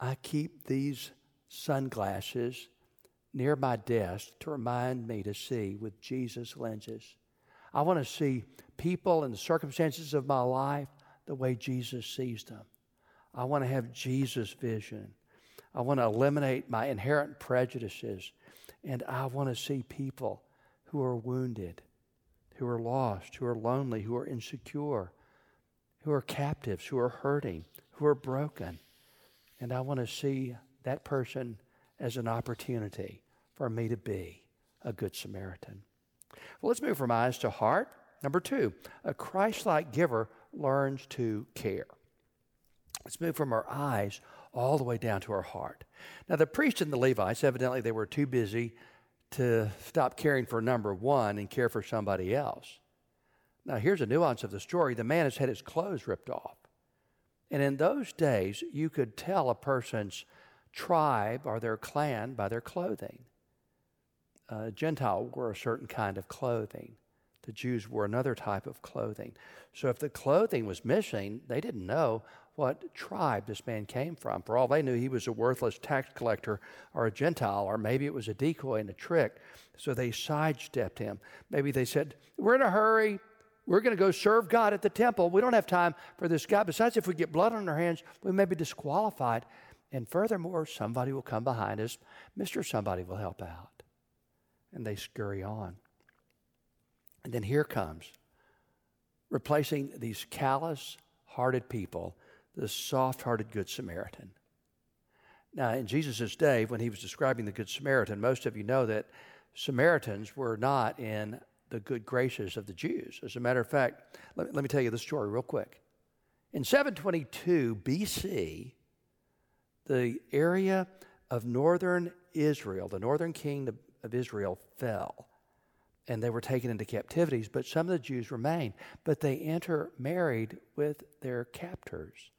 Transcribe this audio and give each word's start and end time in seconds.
I 0.00 0.14
keep 0.22 0.64
these 0.64 1.10
sunglasses 1.48 2.68
near 3.34 3.56
my 3.56 3.76
desk 3.76 4.28
to 4.40 4.50
remind 4.50 5.06
me 5.06 5.22
to 5.22 5.34
see 5.34 5.76
with 5.76 6.00
Jesus 6.00 6.56
lenses. 6.56 7.04
I 7.74 7.82
want 7.82 7.98
to 7.98 8.10
see 8.10 8.44
people 8.78 9.24
and 9.24 9.34
the 9.34 9.38
circumstances 9.38 10.14
of 10.14 10.26
my 10.26 10.40
life 10.40 10.88
the 11.26 11.34
way 11.34 11.54
Jesus 11.54 12.06
sees 12.06 12.42
them. 12.44 12.62
I 13.34 13.44
want 13.44 13.64
to 13.64 13.68
have 13.68 13.92
Jesus' 13.92 14.54
vision. 14.54 15.12
I 15.74 15.82
want 15.82 16.00
to 16.00 16.04
eliminate 16.04 16.70
my 16.70 16.86
inherent 16.86 17.38
prejudices. 17.38 18.32
And 18.82 19.02
I 19.06 19.26
want 19.26 19.50
to 19.50 19.62
see 19.62 19.82
people 19.82 20.42
who 20.86 21.02
are 21.02 21.16
wounded, 21.16 21.82
who 22.56 22.66
are 22.66 22.80
lost, 22.80 23.36
who 23.36 23.46
are 23.46 23.56
lonely, 23.56 24.02
who 24.02 24.16
are 24.16 24.26
insecure, 24.26 25.12
who 26.02 26.12
are 26.12 26.20
captives, 26.20 26.86
who 26.86 26.98
are 26.98 27.08
hurting, 27.08 27.64
who 27.92 28.06
are 28.06 28.14
broken. 28.14 28.78
And 29.60 29.72
I 29.72 29.80
want 29.80 30.00
to 30.00 30.06
see 30.06 30.56
that 30.82 31.04
person 31.04 31.58
as 32.00 32.16
an 32.16 32.26
opportunity 32.26 33.22
for 33.54 33.70
me 33.70 33.88
to 33.88 33.96
be 33.96 34.42
a 34.82 34.92
good 34.92 35.14
Samaritan. 35.14 35.82
Well, 36.60 36.68
let's 36.68 36.82
move 36.82 36.98
from 36.98 37.10
eyes 37.10 37.38
to 37.38 37.50
heart. 37.50 37.88
Number 38.22 38.40
two, 38.40 38.72
a 39.04 39.14
Christ 39.14 39.66
like 39.66 39.92
giver 39.92 40.28
learns 40.52 41.06
to 41.10 41.46
care. 41.54 41.86
Let's 43.04 43.20
move 43.20 43.36
from 43.36 43.52
our 43.52 43.68
eyes 43.68 44.20
all 44.52 44.78
the 44.78 44.84
way 44.84 44.98
down 44.98 45.20
to 45.22 45.32
our 45.32 45.42
heart. 45.42 45.84
Now, 46.28 46.36
the 46.36 46.46
priests 46.46 46.80
and 46.80 46.92
the 46.92 46.98
Levites, 46.98 47.42
evidently, 47.42 47.80
they 47.80 47.92
were 47.92 48.06
too 48.06 48.26
busy 48.26 48.74
to 49.32 49.70
stop 49.84 50.16
caring 50.16 50.46
for 50.46 50.60
number 50.60 50.94
one 50.94 51.38
and 51.38 51.50
care 51.50 51.68
for 51.68 51.82
somebody 51.82 52.34
else. 52.34 52.78
Now, 53.64 53.76
here's 53.76 54.00
a 54.00 54.06
nuance 54.06 54.44
of 54.44 54.50
the 54.50 54.60
story 54.60 54.94
the 54.94 55.04
man 55.04 55.24
has 55.24 55.36
had 55.36 55.48
his 55.48 55.62
clothes 55.62 56.06
ripped 56.06 56.30
off. 56.30 56.56
And 57.50 57.62
in 57.62 57.76
those 57.76 58.12
days, 58.12 58.64
you 58.72 58.88
could 58.88 59.16
tell 59.16 59.50
a 59.50 59.54
person's 59.54 60.24
tribe 60.72 61.42
or 61.44 61.60
their 61.60 61.76
clan 61.76 62.34
by 62.34 62.48
their 62.48 62.62
clothing 62.62 63.24
uh, 64.52 64.70
Gentile 64.70 65.30
wore 65.34 65.50
a 65.50 65.56
certain 65.56 65.86
kind 65.86 66.18
of 66.18 66.28
clothing. 66.28 66.96
The 67.42 67.52
Jews 67.52 67.88
wore 67.88 68.04
another 68.04 68.34
type 68.34 68.66
of 68.66 68.82
clothing. 68.82 69.32
So 69.72 69.88
if 69.88 69.98
the 69.98 70.10
clothing 70.10 70.66
was 70.66 70.84
missing, 70.84 71.40
they 71.48 71.60
didn't 71.60 71.86
know 71.86 72.22
what 72.54 72.94
tribe 72.94 73.46
this 73.46 73.66
man 73.66 73.86
came 73.86 74.14
from. 74.14 74.42
For 74.42 74.56
all 74.56 74.68
they 74.68 74.82
knew, 74.82 74.94
he 74.94 75.08
was 75.08 75.26
a 75.26 75.32
worthless 75.32 75.78
tax 75.80 76.10
collector 76.14 76.60
or 76.94 77.06
a 77.06 77.10
Gentile, 77.10 77.64
or 77.64 77.78
maybe 77.78 78.06
it 78.06 78.12
was 78.12 78.28
a 78.28 78.34
decoy 78.34 78.80
and 78.80 78.90
a 78.90 78.94
trick. 78.94 79.36
So 79.78 79.94
they 79.94 80.10
sidestepped 80.10 80.98
him. 80.98 81.18
Maybe 81.50 81.70
they 81.70 81.84
said, 81.84 82.14
We're 82.36 82.54
in 82.54 82.62
a 82.62 82.70
hurry. 82.70 83.18
we're 83.66 83.80
going 83.80 83.96
to 83.96 84.00
go 84.00 84.10
serve 84.10 84.48
God 84.48 84.74
at 84.74 84.82
the 84.82 84.90
temple. 84.90 85.30
We 85.30 85.40
don't 85.40 85.54
have 85.54 85.66
time 85.66 85.94
for 86.18 86.28
this 86.28 86.44
guy. 86.44 86.62
Besides, 86.62 86.96
if 86.96 87.06
we 87.06 87.14
get 87.14 87.32
blood 87.32 87.52
on 87.52 87.68
our 87.68 87.78
hands, 87.78 88.02
we 88.22 88.32
may 88.32 88.44
be 88.44 88.56
disqualified. 88.56 89.46
And 89.90 90.08
furthermore, 90.08 90.66
somebody 90.66 91.12
will 91.12 91.22
come 91.22 91.44
behind 91.44 91.80
us. 91.80 91.98
Mr. 92.38 92.66
Somebody 92.66 93.04
will 93.04 93.16
help 93.16 93.42
out. 93.42 93.82
And 94.72 94.86
they 94.86 94.96
scurry 94.96 95.42
on. 95.42 95.76
And 97.24 97.32
then 97.32 97.42
here 97.42 97.64
comes, 97.64 98.10
replacing 99.30 99.92
these 99.98 100.26
callous 100.28 100.96
hearted 101.24 101.68
people, 101.68 102.16
the 102.56 102.68
soft 102.68 103.22
hearted 103.22 103.50
Good 103.50 103.68
Samaritan. 103.68 104.30
Now, 105.54 105.72
in 105.74 105.86
Jesus' 105.86 106.34
day, 106.36 106.64
when 106.64 106.80
he 106.80 106.90
was 106.90 107.00
describing 107.00 107.44
the 107.44 107.52
Good 107.52 107.68
Samaritan, 107.68 108.20
most 108.20 108.46
of 108.46 108.56
you 108.56 108.62
know 108.62 108.86
that 108.86 109.06
Samaritans 109.54 110.36
were 110.36 110.56
not 110.56 110.98
in 110.98 111.40
the 111.68 111.80
good 111.80 112.04
graces 112.04 112.56
of 112.56 112.66
the 112.66 112.72
Jews. 112.72 113.20
As 113.22 113.36
a 113.36 113.40
matter 113.40 113.60
of 113.60 113.68
fact, 113.68 114.18
let, 114.36 114.54
let 114.54 114.62
me 114.62 114.68
tell 114.68 114.80
you 114.80 114.90
the 114.90 114.98
story 114.98 115.28
real 115.28 115.42
quick. 115.42 115.82
In 116.52 116.64
722 116.64 117.76
BC, 117.82 118.72
the 119.86 120.18
area 120.32 120.86
of 121.30 121.44
northern 121.44 122.12
Israel, 122.34 122.88
the 122.88 122.98
northern 122.98 123.32
kingdom 123.32 123.78
of 124.02 124.14
Israel, 124.14 124.58
fell 124.76 125.28
and 126.08 126.22
they 126.22 126.30
were 126.30 126.40
taken 126.40 126.70
into 126.70 126.84
captivities, 126.84 127.48
but 127.48 127.66
some 127.66 127.86
of 127.86 127.92
the 127.92 127.98
Jews 127.98 128.30
remained. 128.30 128.74
But 129.04 129.20
they 129.20 129.36
intermarried 129.36 130.58
with 130.76 131.04
their 131.20 131.44
captors. 131.44 132.30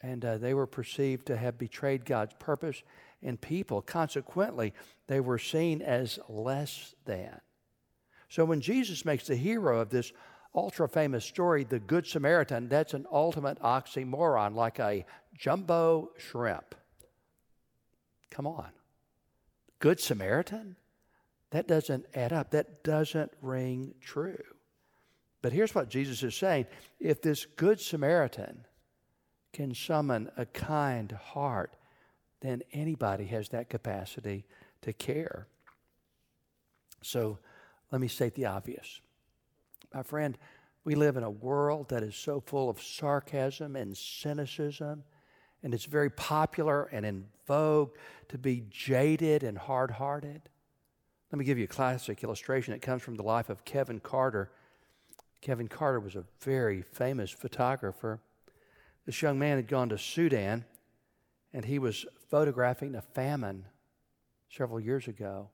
And 0.00 0.24
uh, 0.24 0.38
they 0.38 0.54
were 0.54 0.66
perceived 0.66 1.26
to 1.26 1.36
have 1.36 1.58
betrayed 1.58 2.04
God's 2.04 2.34
purpose 2.38 2.82
and 3.22 3.40
people. 3.40 3.82
Consequently, 3.82 4.72
they 5.08 5.20
were 5.20 5.38
seen 5.38 5.82
as 5.82 6.18
less 6.28 6.94
than. 7.04 7.40
So 8.28 8.44
when 8.44 8.60
Jesus 8.60 9.04
makes 9.04 9.26
the 9.26 9.36
hero 9.36 9.80
of 9.80 9.90
this 9.90 10.12
ultra 10.54 10.88
famous 10.88 11.24
story, 11.24 11.64
the 11.64 11.78
Good 11.78 12.06
Samaritan, 12.06 12.68
that's 12.68 12.94
an 12.94 13.06
ultimate 13.10 13.60
oxymoron, 13.60 14.54
like 14.54 14.78
a 14.78 15.04
jumbo 15.36 16.10
shrimp. 16.16 16.74
Come 18.30 18.46
on. 18.46 18.70
Good 19.78 20.00
Samaritan? 20.00 20.76
That 21.50 21.66
doesn't 21.66 22.06
add 22.14 22.32
up. 22.32 22.50
That 22.50 22.84
doesn't 22.84 23.32
ring 23.40 23.94
true. 24.00 24.42
But 25.40 25.52
here's 25.52 25.74
what 25.74 25.88
Jesus 25.88 26.22
is 26.22 26.34
saying 26.34 26.66
if 26.98 27.22
this 27.22 27.46
Good 27.46 27.80
Samaritan 27.80 28.66
can 29.52 29.74
summon 29.74 30.30
a 30.36 30.46
kind 30.46 31.12
heart, 31.12 31.74
then 32.40 32.62
anybody 32.72 33.26
has 33.26 33.48
that 33.48 33.68
capacity 33.68 34.44
to 34.82 34.92
care. 34.92 35.46
So 37.02 37.38
let 37.90 38.00
me 38.00 38.08
state 38.08 38.34
the 38.34 38.46
obvious. 38.46 39.00
My 39.94 40.02
friend, 40.02 40.36
we 40.84 40.94
live 40.94 41.16
in 41.16 41.22
a 41.22 41.30
world 41.30 41.88
that 41.88 42.02
is 42.02 42.14
so 42.14 42.40
full 42.40 42.70
of 42.70 42.80
sarcasm 42.80 43.76
and 43.76 43.96
cynicism, 43.96 45.04
and 45.62 45.74
it's 45.74 45.86
very 45.86 46.10
popular 46.10 46.84
and 46.84 47.04
in 47.04 47.26
vogue 47.46 47.90
to 48.28 48.38
be 48.38 48.64
jaded 48.70 49.42
and 49.42 49.58
hard 49.58 49.90
hearted. 49.92 50.42
Let 51.32 51.38
me 51.38 51.44
give 51.44 51.58
you 51.58 51.64
a 51.64 51.68
classic 51.68 52.22
illustration. 52.22 52.74
It 52.74 52.82
comes 52.82 53.02
from 53.02 53.16
the 53.16 53.22
life 53.22 53.50
of 53.50 53.64
Kevin 53.64 54.00
Carter. 54.00 54.50
Kevin 55.40 55.68
Carter 55.68 56.00
was 56.00 56.16
a 56.16 56.24
very 56.40 56.82
famous 56.82 57.30
photographer. 57.30 58.20
This 59.08 59.22
young 59.22 59.38
man 59.38 59.56
had 59.56 59.68
gone 59.68 59.88
to 59.88 59.96
Sudan 59.96 60.66
and 61.54 61.64
he 61.64 61.78
was 61.78 62.04
photographing 62.28 62.94
a 62.94 63.00
famine 63.00 63.64
several 64.50 64.78
years 64.78 65.08
ago. 65.08 65.48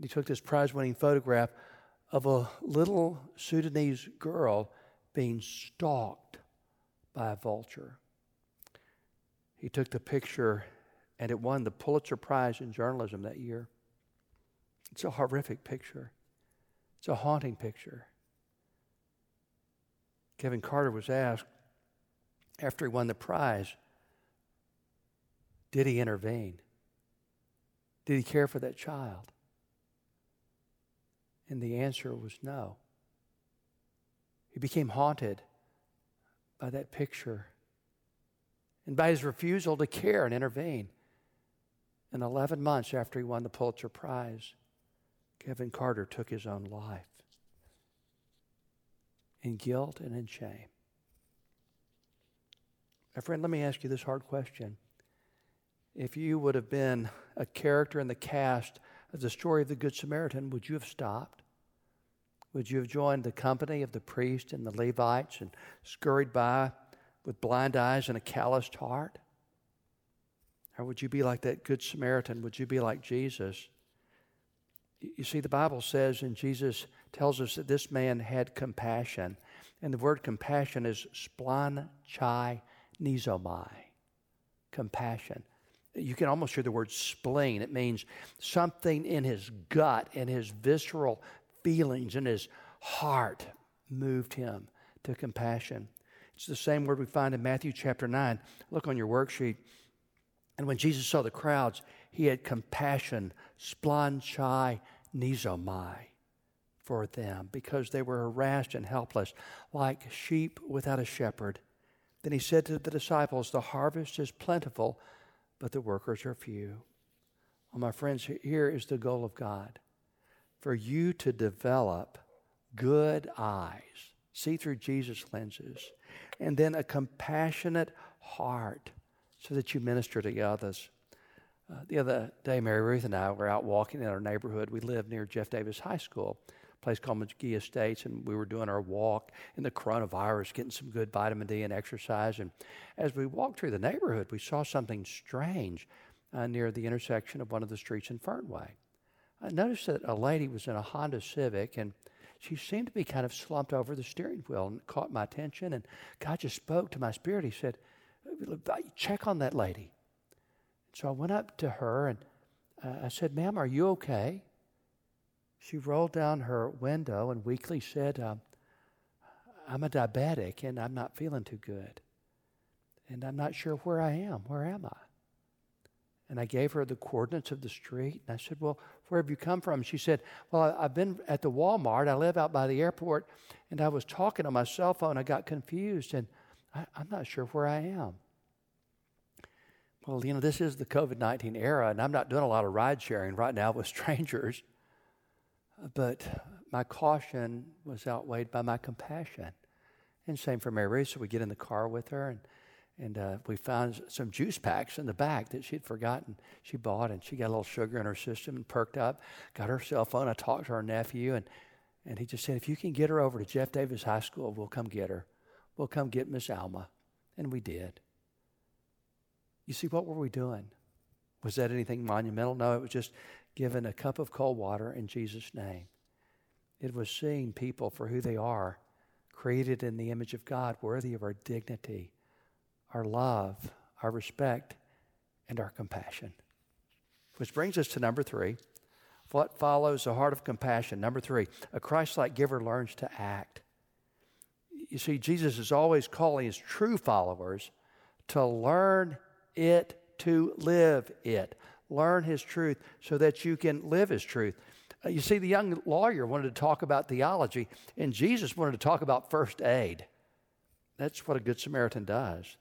He 0.00 0.08
took 0.08 0.24
this 0.24 0.40
prize 0.40 0.72
winning 0.72 0.94
photograph 0.94 1.50
of 2.10 2.24
a 2.24 2.48
little 2.62 3.20
Sudanese 3.36 4.08
girl 4.18 4.72
being 5.12 5.42
stalked 5.42 6.38
by 7.12 7.32
a 7.32 7.36
vulture. 7.36 7.98
He 9.58 9.68
took 9.68 9.90
the 9.90 10.00
picture 10.00 10.64
and 11.18 11.30
it 11.30 11.38
won 11.38 11.64
the 11.64 11.70
Pulitzer 11.70 12.16
Prize 12.16 12.62
in 12.62 12.72
journalism 12.72 13.20
that 13.24 13.36
year. 13.36 13.68
It's 14.90 15.04
a 15.04 15.10
horrific 15.10 15.64
picture, 15.64 16.12
it's 16.98 17.08
a 17.08 17.14
haunting 17.14 17.56
picture. 17.56 18.06
Kevin 20.38 20.62
Carter 20.62 20.90
was 20.90 21.10
asked 21.10 21.44
after 22.60 22.86
he 22.86 22.90
won 22.90 23.06
the 23.06 23.14
prize 23.14 23.74
did 25.74 25.88
he 25.88 25.98
intervene? 25.98 26.60
Did 28.06 28.16
he 28.16 28.22
care 28.22 28.46
for 28.46 28.60
that 28.60 28.76
child? 28.76 29.32
And 31.48 31.60
the 31.60 31.78
answer 31.78 32.14
was 32.14 32.38
no. 32.44 32.76
He 34.50 34.60
became 34.60 34.90
haunted 34.90 35.42
by 36.60 36.70
that 36.70 36.92
picture 36.92 37.46
and 38.86 38.94
by 38.94 39.08
his 39.08 39.24
refusal 39.24 39.76
to 39.78 39.86
care 39.88 40.24
and 40.24 40.32
intervene. 40.32 40.90
And 42.12 42.22
11 42.22 42.62
months 42.62 42.94
after 42.94 43.18
he 43.18 43.24
won 43.24 43.42
the 43.42 43.48
Pulitzer 43.48 43.88
Prize, 43.88 44.54
Kevin 45.40 45.72
Carter 45.72 46.06
took 46.06 46.30
his 46.30 46.46
own 46.46 46.62
life 46.70 47.02
in 49.42 49.56
guilt 49.56 49.98
and 49.98 50.14
in 50.14 50.26
shame. 50.26 50.68
My 53.14 53.20
friend, 53.20 53.42
let 53.42 53.50
me 53.50 53.62
ask 53.62 53.84
you 53.84 53.90
this 53.90 54.02
hard 54.02 54.24
question. 54.26 54.76
If 55.94 56.16
you 56.16 56.38
would 56.40 56.56
have 56.56 56.68
been 56.68 57.08
a 57.36 57.46
character 57.46 58.00
in 58.00 58.08
the 58.08 58.14
cast 58.16 58.80
of 59.12 59.20
the 59.20 59.30
story 59.30 59.62
of 59.62 59.68
the 59.68 59.76
Good 59.76 59.94
Samaritan, 59.94 60.50
would 60.50 60.68
you 60.68 60.74
have 60.74 60.84
stopped? 60.84 61.42
Would 62.52 62.70
you 62.70 62.78
have 62.78 62.88
joined 62.88 63.22
the 63.22 63.32
company 63.32 63.82
of 63.82 63.92
the 63.92 64.00
priests 64.00 64.52
and 64.52 64.66
the 64.66 64.76
Levites 64.76 65.40
and 65.40 65.50
scurried 65.84 66.32
by 66.32 66.72
with 67.24 67.40
blind 67.40 67.76
eyes 67.76 68.08
and 68.08 68.16
a 68.16 68.20
calloused 68.20 68.74
heart? 68.74 69.18
Or 70.76 70.84
would 70.84 71.00
you 71.00 71.08
be 71.08 71.22
like 71.22 71.42
that 71.42 71.62
Good 71.62 71.82
Samaritan? 71.82 72.42
Would 72.42 72.58
you 72.58 72.66
be 72.66 72.80
like 72.80 73.00
Jesus? 73.00 73.68
You 75.00 75.22
see, 75.22 75.38
the 75.38 75.48
Bible 75.48 75.80
says, 75.80 76.22
and 76.22 76.34
Jesus 76.34 76.86
tells 77.12 77.40
us 77.40 77.54
that 77.54 77.68
this 77.68 77.92
man 77.92 78.18
had 78.18 78.56
compassion. 78.56 79.36
And 79.82 79.92
the 79.94 79.98
word 79.98 80.24
compassion 80.24 80.84
is 80.84 81.06
splan 81.14 81.88
chai 82.04 82.62
nizomai. 83.02 83.70
Compassion. 84.72 85.42
You 85.94 86.14
can 86.14 86.28
almost 86.28 86.54
hear 86.54 86.64
the 86.64 86.72
word 86.72 86.90
spleen. 86.90 87.62
It 87.62 87.72
means 87.72 88.04
something 88.38 89.04
in 89.04 89.22
his 89.22 89.50
gut 89.68 90.08
and 90.14 90.28
his 90.28 90.48
visceral 90.48 91.22
feelings 91.62 92.16
in 92.16 92.24
his 92.24 92.48
heart 92.80 93.46
moved 93.88 94.34
him 94.34 94.68
to 95.04 95.14
compassion. 95.14 95.88
It's 96.34 96.46
the 96.46 96.56
same 96.56 96.84
word 96.84 96.98
we 96.98 97.06
find 97.06 97.34
in 97.34 97.42
Matthew 97.42 97.72
chapter 97.72 98.08
9. 98.08 98.40
Look 98.70 98.88
on 98.88 98.96
your 98.96 99.06
worksheet. 99.06 99.56
And 100.58 100.66
when 100.66 100.76
Jesus 100.76 101.06
saw 101.06 101.22
the 101.22 101.30
crowds, 101.30 101.82
he 102.10 102.26
had 102.26 102.44
compassion, 102.44 103.32
splan 103.58 104.20
chai 104.20 104.80
nizomai, 105.16 105.96
for 106.82 107.06
them, 107.06 107.48
because 107.52 107.90
they 107.90 108.02
were 108.02 108.18
harassed 108.18 108.74
and 108.74 108.86
helpless, 108.86 109.32
like 109.72 110.10
sheep 110.12 110.60
without 110.68 110.98
a 110.98 111.04
shepherd. 111.04 111.60
Then 112.24 112.32
he 112.32 112.38
said 112.38 112.64
to 112.66 112.78
the 112.78 112.90
disciples, 112.90 113.50
The 113.50 113.60
harvest 113.60 114.18
is 114.18 114.30
plentiful, 114.30 114.98
but 115.58 115.72
the 115.72 115.82
workers 115.82 116.24
are 116.24 116.34
few. 116.34 116.82
Well, 117.70 117.80
my 117.80 117.92
friends, 117.92 118.26
here 118.42 118.68
is 118.70 118.86
the 118.86 118.96
goal 118.96 119.26
of 119.26 119.34
God 119.34 119.78
for 120.58 120.74
you 120.74 121.12
to 121.12 121.34
develop 121.34 122.16
good 122.74 123.28
eyes, 123.36 124.12
see 124.32 124.56
through 124.56 124.76
Jesus' 124.76 125.26
lenses, 125.34 125.90
and 126.40 126.56
then 126.56 126.74
a 126.74 126.82
compassionate 126.82 127.92
heart 128.20 128.90
so 129.38 129.54
that 129.54 129.74
you 129.74 129.80
minister 129.80 130.22
to 130.22 130.40
others. 130.40 130.88
Uh, 131.70 131.80
the 131.88 131.98
other 131.98 132.32
day, 132.42 132.58
Mary 132.58 132.80
Ruth 132.80 133.04
and 133.04 133.14
I 133.14 133.30
were 133.32 133.50
out 133.50 133.64
walking 133.64 134.00
in 134.00 134.06
our 134.06 134.20
neighborhood. 134.20 134.70
We 134.70 134.80
live 134.80 135.10
near 135.10 135.26
Jeff 135.26 135.50
Davis 135.50 135.78
High 135.78 135.98
School, 135.98 136.38
place 136.84 136.98
called 136.98 137.18
McGehee 137.18 137.56
Estates, 137.56 138.04
and 138.04 138.26
we 138.26 138.36
were 138.36 138.44
doing 138.44 138.68
our 138.68 138.80
walk 138.80 139.32
in 139.56 139.62
the 139.62 139.70
coronavirus, 139.70 140.52
getting 140.52 140.70
some 140.70 140.90
good 140.90 141.10
vitamin 141.12 141.46
D 141.46 141.62
and 141.62 141.72
exercise. 141.72 142.38
And 142.38 142.50
as 142.98 143.14
we 143.14 143.26
walked 143.26 143.58
through 143.58 143.72
the 143.72 143.78
neighborhood, 143.78 144.28
we 144.30 144.38
saw 144.38 144.62
something 144.62 145.04
strange 145.04 145.88
uh, 146.32 146.46
near 146.46 146.70
the 146.70 146.86
intersection 146.86 147.40
of 147.40 147.50
one 147.50 147.62
of 147.62 147.68
the 147.68 147.76
streets 147.76 148.10
in 148.10 148.18
Fernway. 148.18 148.68
I 149.42 149.48
noticed 149.50 149.86
that 149.86 150.02
a 150.04 150.14
lady 150.14 150.48
was 150.48 150.66
in 150.66 150.76
a 150.76 150.82
Honda 150.82 151.20
Civic, 151.20 151.76
and 151.76 151.92
she 152.38 152.56
seemed 152.56 152.86
to 152.86 152.92
be 152.92 153.04
kind 153.04 153.24
of 153.24 153.34
slumped 153.34 153.72
over 153.72 153.94
the 153.94 154.02
steering 154.02 154.44
wheel 154.48 154.66
and 154.66 154.86
caught 154.86 155.12
my 155.12 155.24
attention. 155.24 155.72
And 155.72 155.86
God 156.18 156.40
just 156.40 156.56
spoke 156.56 156.90
to 156.90 156.98
my 156.98 157.10
spirit. 157.10 157.44
He 157.44 157.50
said, 157.50 157.78
Check 158.96 159.26
on 159.26 159.38
that 159.38 159.54
lady. 159.54 159.92
So 160.94 161.08
I 161.08 161.12
went 161.12 161.32
up 161.32 161.56
to 161.58 161.68
her 161.68 162.08
and 162.08 162.18
uh, 162.82 163.04
I 163.04 163.08
said, 163.08 163.34
Ma'am, 163.34 163.58
are 163.58 163.66
you 163.66 163.88
okay? 163.88 164.44
She 165.64 165.78
rolled 165.78 166.12
down 166.12 166.40
her 166.40 166.68
window 166.68 167.30
and 167.30 167.42
weakly 167.42 167.80
said, 167.80 168.20
um, 168.20 168.42
I'm 169.66 169.82
a 169.82 169.88
diabetic 169.88 170.62
and 170.62 170.78
I'm 170.78 170.92
not 170.92 171.16
feeling 171.16 171.42
too 171.42 171.56
good. 171.56 172.02
And 173.08 173.24
I'm 173.24 173.36
not 173.36 173.54
sure 173.54 173.76
where 173.76 173.98
I 173.98 174.10
am. 174.10 174.40
Where 174.40 174.66
am 174.66 174.84
I? 174.84 174.96
And 176.28 176.38
I 176.38 176.44
gave 176.44 176.72
her 176.72 176.84
the 176.84 176.96
coordinates 176.96 177.50
of 177.50 177.62
the 177.62 177.70
street. 177.70 178.20
And 178.26 178.34
I 178.34 178.36
said, 178.36 178.58
Well, 178.60 178.78
where 179.08 179.22
have 179.22 179.30
you 179.30 179.36
come 179.36 179.62
from? 179.62 179.82
She 179.82 179.96
said, 179.96 180.20
Well, 180.50 180.76
I've 180.78 180.92
been 180.92 181.18
at 181.28 181.40
the 181.40 181.50
Walmart. 181.50 182.08
I 182.08 182.14
live 182.14 182.36
out 182.36 182.52
by 182.52 182.66
the 182.66 182.82
airport. 182.82 183.26
And 183.70 183.80
I 183.80 183.88
was 183.88 184.04
talking 184.04 184.44
on 184.44 184.52
my 184.52 184.64
cell 184.64 184.92
phone. 184.92 185.16
I 185.16 185.22
got 185.22 185.46
confused. 185.46 186.12
And 186.12 186.26
I, 186.74 186.80
am 187.00 187.08
not 187.10 187.26
sure 187.26 187.46
where 187.46 187.66
I 187.66 187.78
am. 187.78 188.16
Well, 190.06 190.26
you 190.26 190.34
know, 190.34 190.40
this 190.40 190.60
is 190.60 190.76
the 190.76 190.84
COVID 190.84 191.16
19 191.16 191.56
era. 191.56 191.88
And 191.88 192.02
I'm 192.02 192.12
not 192.12 192.28
doing 192.28 192.42
a 192.42 192.48
lot 192.48 192.66
of 192.66 192.74
ride 192.74 193.00
sharing 193.00 193.34
right 193.34 193.54
now 193.54 193.72
with 193.72 193.86
strangers. 193.96 194.62
But 195.94 196.26
my 196.72 196.84
caution 196.84 197.66
was 197.84 198.06
outweighed 198.06 198.50
by 198.50 198.62
my 198.62 198.78
compassion. 198.78 199.50
And 200.26 200.38
same 200.38 200.60
for 200.60 200.70
Mary. 200.70 201.04
So 201.04 201.20
we 201.20 201.28
get 201.28 201.42
in 201.42 201.48
the 201.48 201.54
car 201.54 201.88
with 201.88 202.08
her. 202.08 202.30
And 202.30 202.40
and 202.98 203.18
uh, 203.18 203.38
we 203.46 203.56
found 203.56 204.02
some 204.06 204.30
juice 204.30 204.58
packs 204.58 204.98
in 204.98 205.06
the 205.06 205.14
back 205.14 205.48
that 205.48 205.64
she'd 205.64 205.84
forgotten 205.84 206.36
she 206.62 206.76
bought, 206.76 207.10
and 207.10 207.22
she 207.22 207.36
got 207.36 207.46
a 207.46 207.48
little 207.48 207.64
sugar 207.64 207.98
in 207.98 208.06
her 208.06 208.14
system 208.14 208.54
and 208.54 208.66
perked 208.68 208.96
up. 208.96 209.20
Got 209.54 209.68
her 209.68 209.80
cell 209.80 210.04
phone. 210.04 210.28
I 210.28 210.32
talked 210.32 210.66
to 210.66 210.72
her 210.72 210.82
nephew, 210.82 211.34
and, 211.34 211.44
and 212.06 212.18
he 212.18 212.24
just 212.24 212.44
said, 212.44 212.56
If 212.56 212.68
you 212.68 212.76
can 212.76 212.92
get 212.92 213.10
her 213.10 213.20
over 213.20 213.40
to 213.40 213.44
Jeff 213.44 213.72
Davis 213.72 214.04
High 214.04 214.20
School, 214.20 214.52
we'll 214.52 214.68
come 214.68 214.86
get 214.86 215.10
her. 215.10 215.26
We'll 215.76 215.88
come 215.88 216.08
get 216.08 216.30
Miss 216.30 216.48
Alma. 216.48 216.88
And 217.36 217.52
we 217.52 217.58
did. 217.58 218.00
You 219.66 219.74
see, 219.74 219.88
what 219.88 220.06
were 220.06 220.14
we 220.14 220.28
doing? 220.28 220.66
Was 221.42 221.56
that 221.56 221.72
anything 221.72 222.04
monumental? 222.04 222.54
No, 222.54 222.74
it 222.74 222.80
was 222.80 222.90
just 222.90 223.10
giving 223.54 223.86
a 223.86 223.92
cup 223.92 224.18
of 224.18 224.30
cold 224.30 224.58
water 224.58 224.92
in 224.92 225.06
Jesus' 225.06 225.52
name. 225.54 225.86
It 226.80 226.94
was 226.94 227.10
seeing 227.10 227.52
people 227.52 227.90
for 227.90 228.08
who 228.08 228.20
they 228.20 228.36
are, 228.36 228.78
created 229.32 229.82
in 229.82 229.96
the 229.96 230.10
image 230.10 230.34
of 230.34 230.44
God, 230.44 230.76
worthy 230.80 231.14
of 231.14 231.22
our 231.22 231.34
dignity 231.44 232.10
our 232.94 233.04
love, 233.04 233.56
our 234.02 234.10
respect, 234.12 234.76
and 235.48 235.58
our 235.58 235.70
compassion. 235.70 236.32
Which 237.36 237.52
brings 237.52 237.76
us 237.76 237.88
to 237.88 238.00
number 238.00 238.22
three. 238.22 238.56
What 239.32 239.58
follows 239.58 240.06
a 240.06 240.14
heart 240.14 240.32
of 240.32 240.44
compassion? 240.44 241.00
Number 241.00 241.20
three, 241.20 241.48
a 241.72 241.80
Christ 241.80 242.16
like 242.16 242.34
giver 242.34 242.60
learns 242.60 242.94
to 242.96 243.10
act. 243.20 243.62
You 244.90 244.98
see, 244.98 245.18
Jesus 245.18 245.58
is 245.58 245.72
always 245.72 246.06
calling 246.06 246.46
his 246.46 246.56
true 246.56 246.96
followers 246.96 247.72
to 248.28 248.46
learn 248.46 249.16
it, 249.56 250.00
to 250.18 250.54
live 250.56 251.10
it. 251.24 251.58
Learn 251.90 252.24
his 252.24 252.42
truth 252.42 252.78
so 253.00 253.18
that 253.18 253.44
you 253.44 253.56
can 253.56 253.88
live 253.88 254.08
his 254.08 254.24
truth. 254.24 254.54
Uh, 255.04 255.10
you 255.10 255.20
see, 255.20 255.38
the 255.38 255.48
young 255.48 255.82
lawyer 255.84 256.26
wanted 256.26 256.54
to 256.54 256.60
talk 256.60 256.82
about 256.82 257.08
theology, 257.08 257.68
and 257.96 258.12
Jesus 258.12 258.56
wanted 258.56 258.72
to 258.72 258.78
talk 258.78 259.02
about 259.02 259.30
first 259.30 259.60
aid. 259.60 260.06
That's 260.98 261.26
what 261.26 261.36
a 261.36 261.40
Good 261.40 261.60
Samaritan 261.60 262.04
does 262.04 262.56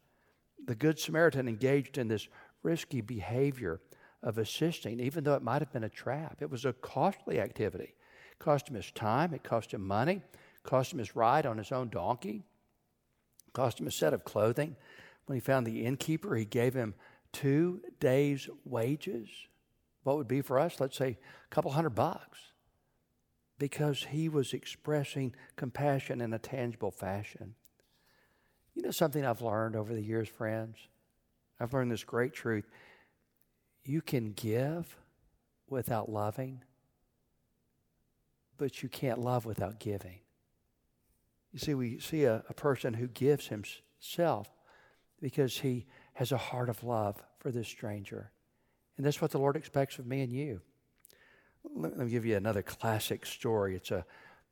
the 0.66 0.76
Good 0.76 1.00
Samaritan 1.00 1.48
engaged 1.48 1.98
in 1.98 2.08
this 2.08 2.28
risky 2.62 3.02
behavior 3.02 3.82
of 4.22 4.38
assisting, 4.38 5.00
even 5.00 5.24
though 5.24 5.36
it 5.36 5.42
might 5.42 5.62
have 5.62 5.74
been 5.74 5.84
a 5.84 5.90
trap. 5.90 6.38
It 6.42 6.50
was 6.50 6.66
a 6.66 6.74
costly 6.74 7.40
activity. 7.40 7.96
It 8.32 8.40
cost 8.40 8.70
him 8.70 8.76
his 8.76 8.92
time, 8.92 9.34
it 9.34 9.44
cost 9.44 9.74
him 9.74 9.86
money, 9.86 10.22
it 10.34 10.64
cost 10.64 10.94
him 10.94 11.00
his 11.00 11.16
ride 11.16 11.46
on 11.46 11.58
his 11.58 11.72
own 11.72 11.90
donkey, 11.90 12.44
it 13.48 13.54
cost 13.54 13.80
him 13.80 13.88
a 13.88 13.92
set 13.92 14.14
of 14.14 14.24
clothing. 14.24 14.76
When 15.26 15.36
he 15.36 15.42
found 15.42 15.66
the 15.66 15.86
innkeeper, 15.86 16.36
he 16.36 16.46
gave 16.46 16.74
him 16.74 16.96
two 17.34 17.82
days' 18.00 18.48
wages. 18.64 19.28
What 20.04 20.18
would 20.18 20.28
be 20.28 20.42
for 20.42 20.60
us? 20.60 20.80
Let's 20.80 20.98
say 20.98 21.18
a 21.46 21.54
couple 21.54 21.72
hundred 21.72 21.92
bucks. 21.92 22.40
Because 23.60 24.06
he 24.10 24.30
was 24.30 24.54
expressing 24.54 25.36
compassion 25.56 26.22
in 26.22 26.34
a 26.34 26.40
tangible 26.40 26.92
fashion. 26.92 27.56
You 28.74 28.84
know 28.84 28.92
something 28.92 29.26
I've 29.26 29.42
learned 29.42 29.76
over 29.76 29.94
the 29.94 30.02
years, 30.02 30.28
friends? 30.28 30.78
I've 31.60 31.74
learned 31.74 31.92
this 31.92 32.04
great 32.04 32.34
truth. 32.34 32.66
You 33.84 34.02
can 34.02 34.32
give 34.32 34.98
without 35.70 36.10
loving, 36.10 36.64
but 38.58 38.82
you 38.82 38.90
can't 38.90 39.20
love 39.20 39.46
without 39.46 39.80
giving. 39.80 40.20
You 41.52 41.60
see, 41.60 41.74
we 41.76 42.00
see 42.00 42.24
a, 42.24 42.44
a 42.50 42.54
person 42.54 42.96
who 42.96 43.08
gives 43.08 43.48
himself 43.48 44.50
because 45.22 45.60
he 45.60 45.86
has 46.14 46.32
a 46.32 46.38
heart 46.38 46.70
of 46.70 46.84
love 46.84 47.22
for 47.40 47.52
this 47.52 47.68
stranger. 47.68 48.32
And 48.98 49.06
that's 49.06 49.22
what 49.22 49.32
the 49.32 49.40
Lord 49.40 49.56
expects 49.56 49.98
of 50.00 50.06
me 50.06 50.22
and 50.22 50.32
you. 50.32 50.62
Let 51.76 51.98
me 51.98 52.10
give 52.10 52.26
you 52.26 52.36
another 52.36 52.62
classic 52.62 53.26
story. 53.26 53.76
It's 53.76 53.92
a 53.92 54.06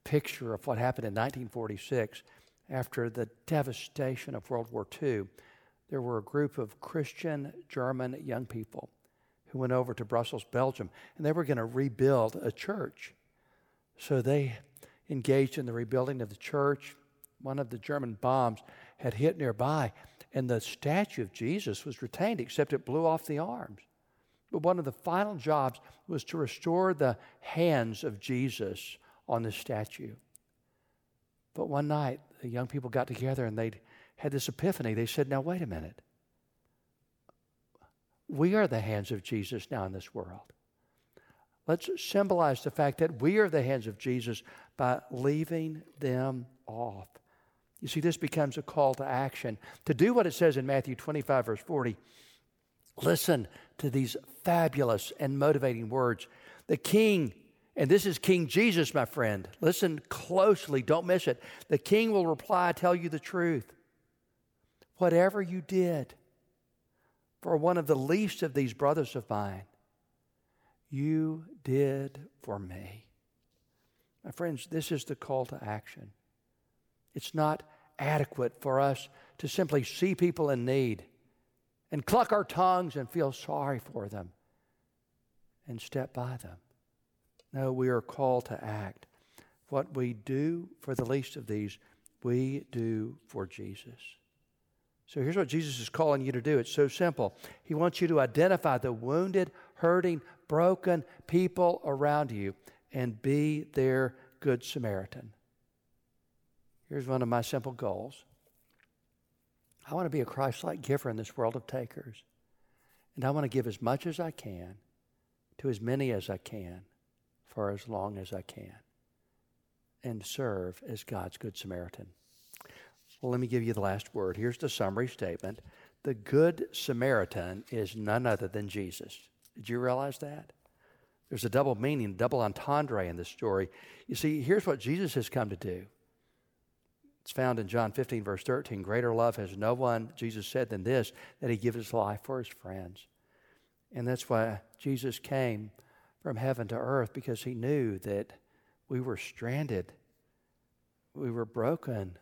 picture 0.03 0.53
of 0.53 0.65
what 0.65 0.77
happened 0.77 1.05
in 1.05 1.13
1946 1.13 2.23
after 2.71 3.09
the 3.09 3.29
devastation 3.45 4.33
of 4.33 4.49
World 4.49 4.71
War 4.71 4.87
II, 5.01 5.25
there 5.89 6.01
were 6.01 6.17
a 6.17 6.23
group 6.23 6.57
of 6.57 6.79
Christian 6.79 7.51
German 7.67 8.17
young 8.23 8.45
people 8.45 8.89
who 9.47 9.59
went 9.59 9.73
over 9.73 9.93
to 9.93 10.05
Brussels, 10.05 10.45
Belgium, 10.49 10.89
and 11.17 11.25
they 11.25 11.33
were 11.33 11.43
going 11.43 11.57
to 11.57 11.65
rebuild 11.65 12.37
a 12.37 12.51
church. 12.51 13.13
So 13.99 14.21
they 14.21 14.57
engaged 15.09 15.57
in 15.57 15.65
the 15.65 15.73
rebuilding 15.73 16.21
of 16.21 16.29
the 16.29 16.37
church. 16.37 16.95
One 17.41 17.59
of 17.59 17.69
the 17.69 17.77
German 17.77 18.17
bombs 18.21 18.61
had 18.97 19.15
hit 19.15 19.37
nearby, 19.37 19.91
and 20.33 20.49
the 20.49 20.61
statue 20.61 21.23
of 21.23 21.33
Jesus 21.33 21.85
was 21.85 22.01
retained, 22.01 22.39
except 22.39 22.73
it 22.73 22.85
blew 22.85 23.05
off 23.05 23.25
the 23.25 23.39
arms. 23.39 23.81
But 24.51 24.63
one 24.63 24.79
of 24.79 24.85
the 24.85 24.91
final 24.91 25.35
jobs 25.35 25.79
was 26.07 26.23
to 26.25 26.37
restore 26.37 26.93
the 26.93 27.17
hands 27.39 28.03
of 28.03 28.19
Jesus 28.19 28.97
on 29.27 29.43
the 29.43 29.51
statue. 29.51 30.15
But 31.53 31.69
one 31.69 31.87
night, 31.87 32.21
the 32.41 32.49
young 32.49 32.67
people 32.67 32.89
got 32.89 33.07
together 33.07 33.45
and 33.45 33.57
they 33.57 33.71
had 34.17 34.31
this 34.31 34.49
epiphany. 34.49 34.93
They 34.93 35.05
said, 35.05 35.29
Now, 35.29 35.41
wait 35.41 35.61
a 35.61 35.67
minute. 35.67 36.01
We 38.27 38.55
are 38.55 38.67
the 38.67 38.79
hands 38.79 39.11
of 39.11 39.23
Jesus 39.23 39.69
now 39.69 39.85
in 39.85 39.91
this 39.91 40.13
world. 40.13 40.53
Let's 41.67 41.89
symbolize 41.97 42.63
the 42.63 42.71
fact 42.71 42.97
that 42.99 43.21
we 43.21 43.37
are 43.37 43.49
the 43.49 43.61
hands 43.61 43.87
of 43.87 43.97
Jesus 43.97 44.41
by 44.77 45.01
leaving 45.11 45.83
them 45.99 46.45
off. 46.65 47.07
You 47.81 47.87
see, 47.87 47.99
this 47.99 48.17
becomes 48.17 48.57
a 48.57 48.61
call 48.61 48.93
to 48.95 49.05
action. 49.05 49.57
To 49.85 49.93
do 49.93 50.13
what 50.13 50.27
it 50.27 50.33
says 50.33 50.55
in 50.55 50.65
Matthew 50.65 50.95
25, 50.95 51.45
verse 51.45 51.61
40, 51.61 51.97
listen 53.01 53.47
to 53.79 53.89
these 53.89 54.15
fabulous 54.43 55.11
and 55.19 55.39
motivating 55.39 55.89
words. 55.89 56.27
The 56.67 56.77
king 56.77 57.33
and 57.75 57.89
this 57.89 58.05
is 58.05 58.19
King 58.19 58.47
Jesus, 58.47 58.93
my 58.93 59.05
friend. 59.05 59.47
Listen 59.61 60.01
closely, 60.09 60.81
don't 60.81 61.05
miss 61.05 61.27
it. 61.27 61.41
The 61.69 61.77
king 61.77 62.11
will 62.11 62.27
reply, 62.27 62.73
Tell 62.73 62.93
you 62.93 63.09
the 63.09 63.19
truth. 63.19 63.71
Whatever 64.97 65.41
you 65.41 65.61
did 65.61 66.13
for 67.41 67.57
one 67.57 67.77
of 67.77 67.87
the 67.87 67.95
least 67.95 68.43
of 68.43 68.53
these 68.53 68.73
brothers 68.73 69.15
of 69.15 69.29
mine, 69.29 69.63
you 70.89 71.45
did 71.63 72.19
for 72.41 72.59
me. 72.59 73.07
My 74.23 74.31
friends, 74.31 74.67
this 74.69 74.91
is 74.91 75.05
the 75.05 75.15
call 75.15 75.45
to 75.47 75.63
action. 75.63 76.11
It's 77.15 77.33
not 77.33 77.63
adequate 78.01 78.59
for 78.59 78.81
us 78.81 79.07
to 79.37 79.47
simply 79.47 79.83
see 79.83 80.15
people 80.15 80.49
in 80.49 80.65
need 80.65 81.03
and 81.91 82.05
cluck 82.05 82.31
our 82.31 82.43
tongues 82.43 82.95
and 82.95 83.09
feel 83.09 83.31
sorry 83.31 83.79
for 83.79 84.09
them 84.09 84.31
and 85.67 85.79
step 85.79 86.13
by 86.13 86.37
them. 86.37 86.57
No, 87.53 87.71
we 87.71 87.89
are 87.89 88.01
called 88.01 88.45
to 88.45 88.63
act. 88.63 89.05
What 89.69 89.95
we 89.95 90.13
do 90.13 90.69
for 90.81 90.95
the 90.95 91.05
least 91.05 91.35
of 91.35 91.47
these, 91.47 91.77
we 92.23 92.65
do 92.71 93.17
for 93.27 93.45
Jesus. 93.45 93.99
So 95.05 95.21
here's 95.21 95.35
what 95.35 95.47
Jesus 95.47 95.79
is 95.79 95.89
calling 95.89 96.21
you 96.21 96.31
to 96.31 96.41
do. 96.41 96.57
It's 96.59 96.71
so 96.71 96.87
simple. 96.87 97.35
He 97.63 97.73
wants 97.73 97.99
you 97.99 98.07
to 98.07 98.19
identify 98.19 98.77
the 98.77 98.93
wounded, 98.93 99.51
hurting, 99.75 100.21
broken 100.47 101.03
people 101.27 101.81
around 101.83 102.31
you 102.31 102.55
and 102.93 103.21
be 103.21 103.65
their 103.73 104.15
good 104.39 104.63
Samaritan. 104.63 105.33
Here's 106.91 107.07
one 107.07 107.21
of 107.21 107.29
my 107.29 107.39
simple 107.39 107.71
goals 107.71 108.25
I 109.89 109.95
want 109.95 110.05
to 110.05 110.09
be 110.09 110.19
a 110.19 110.25
Christ 110.25 110.65
like 110.65 110.81
giver 110.81 111.09
in 111.09 111.15
this 111.15 111.37
world 111.37 111.55
of 111.55 111.65
takers. 111.65 112.23
And 113.15 113.23
I 113.23 113.31
want 113.31 113.45
to 113.45 113.49
give 113.49 113.65
as 113.65 113.81
much 113.81 114.05
as 114.05 114.19
I 114.19 114.31
can 114.31 114.75
to 115.59 115.69
as 115.69 115.79
many 115.79 116.11
as 116.11 116.29
I 116.29 116.37
can 116.37 116.81
for 117.45 117.71
as 117.71 117.87
long 117.87 118.17
as 118.17 118.33
I 118.33 118.41
can 118.41 118.75
and 120.03 120.25
serve 120.25 120.81
as 120.85 121.05
God's 121.05 121.37
Good 121.37 121.57
Samaritan. 121.57 122.07
Well, 123.21 123.31
let 123.31 123.39
me 123.39 123.47
give 123.47 123.63
you 123.63 123.73
the 123.73 123.79
last 123.79 124.13
word. 124.13 124.35
Here's 124.35 124.57
the 124.57 124.69
summary 124.69 125.07
statement 125.07 125.61
The 126.03 126.13
Good 126.13 126.67
Samaritan 126.73 127.63
is 127.71 127.95
none 127.95 128.25
other 128.25 128.49
than 128.49 128.67
Jesus. 128.67 129.17
Did 129.55 129.69
you 129.69 129.79
realize 129.79 130.17
that? 130.19 130.51
There's 131.29 131.45
a 131.45 131.49
double 131.49 131.75
meaning, 131.75 132.15
double 132.15 132.41
entendre 132.41 133.07
in 133.07 133.15
this 133.15 133.29
story. 133.29 133.69
You 134.07 134.15
see, 134.15 134.41
here's 134.41 134.67
what 134.67 134.79
Jesus 134.79 135.13
has 135.13 135.29
come 135.29 135.49
to 135.49 135.55
do. 135.55 135.85
It's 137.21 137.31
found 137.31 137.59
in 137.59 137.67
John 137.67 137.91
15, 137.91 138.23
verse 138.23 138.43
13. 138.43 138.81
Greater 138.81 139.13
love 139.13 139.35
has 139.35 139.55
no 139.55 139.73
one, 139.73 140.11
Jesus 140.15 140.47
said, 140.47 140.69
than 140.69 140.83
this, 140.83 141.11
that 141.39 141.49
he 141.49 141.57
gives 141.57 141.77
his 141.77 141.93
life 141.93 142.21
for 142.23 142.39
his 142.39 142.47
friends. 142.47 143.07
And 143.93 144.07
that's 144.07 144.29
why 144.29 144.61
Jesus 144.79 145.19
came 145.19 145.71
from 146.21 146.37
heaven 146.37 146.67
to 146.69 146.75
earth 146.75 147.13
because 147.13 147.43
he 147.43 147.53
knew 147.53 147.99
that 147.99 148.33
we 148.89 149.01
were 149.01 149.17
stranded, 149.17 149.93
we 151.13 151.31
were 151.31 151.45
broken, 151.45 152.17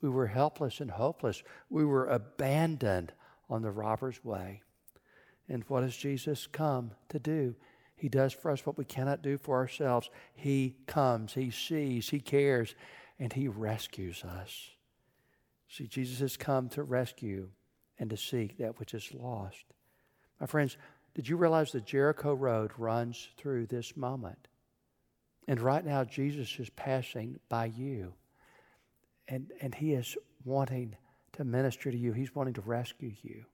we 0.00 0.08
were 0.08 0.26
helpless 0.26 0.80
and 0.80 0.90
hopeless, 0.90 1.42
we 1.68 1.84
were 1.84 2.06
abandoned 2.06 3.12
on 3.48 3.62
the 3.62 3.70
robber's 3.70 4.24
way. 4.24 4.62
And 5.48 5.64
what 5.68 5.80
does 5.80 5.96
Jesus 5.96 6.46
come 6.46 6.92
to 7.08 7.18
do? 7.18 7.54
He 7.96 8.08
does 8.08 8.32
for 8.32 8.50
us 8.50 8.64
what 8.64 8.78
we 8.78 8.84
cannot 8.84 9.22
do 9.22 9.36
for 9.36 9.56
ourselves. 9.56 10.08
He 10.32 10.76
comes, 10.86 11.34
He 11.34 11.50
sees, 11.50 12.08
He 12.08 12.20
cares, 12.20 12.74
and 13.20 13.32
He 13.32 13.46
rescues 13.46 14.24
us. 14.24 14.70
See, 15.68 15.86
Jesus 15.86 16.18
has 16.18 16.36
come 16.36 16.68
to 16.70 16.82
rescue 16.82 17.50
and 17.98 18.10
to 18.10 18.16
seek 18.16 18.58
that 18.58 18.80
which 18.80 18.94
is 18.94 19.12
lost. 19.14 19.64
My 20.40 20.46
friends, 20.46 20.78
did 21.14 21.28
you 21.28 21.36
realize 21.36 21.70
the 21.70 21.80
Jericho 21.80 22.34
Road 22.34 22.72
runs 22.78 23.28
through 23.36 23.66
this 23.66 23.96
moment? 23.96 24.48
And 25.46 25.60
right 25.60 25.84
now, 25.84 26.02
Jesus 26.04 26.58
is 26.58 26.70
passing 26.70 27.38
by 27.48 27.66
you. 27.66 28.14
And, 29.28 29.52
and 29.60 29.74
He 29.74 29.92
is 29.92 30.16
wanting 30.44 30.96
to 31.34 31.44
minister 31.44 31.90
to 31.90 31.96
you, 31.96 32.12
He's 32.12 32.34
wanting 32.34 32.54
to 32.54 32.62
rescue 32.62 33.12
you. 33.22 33.44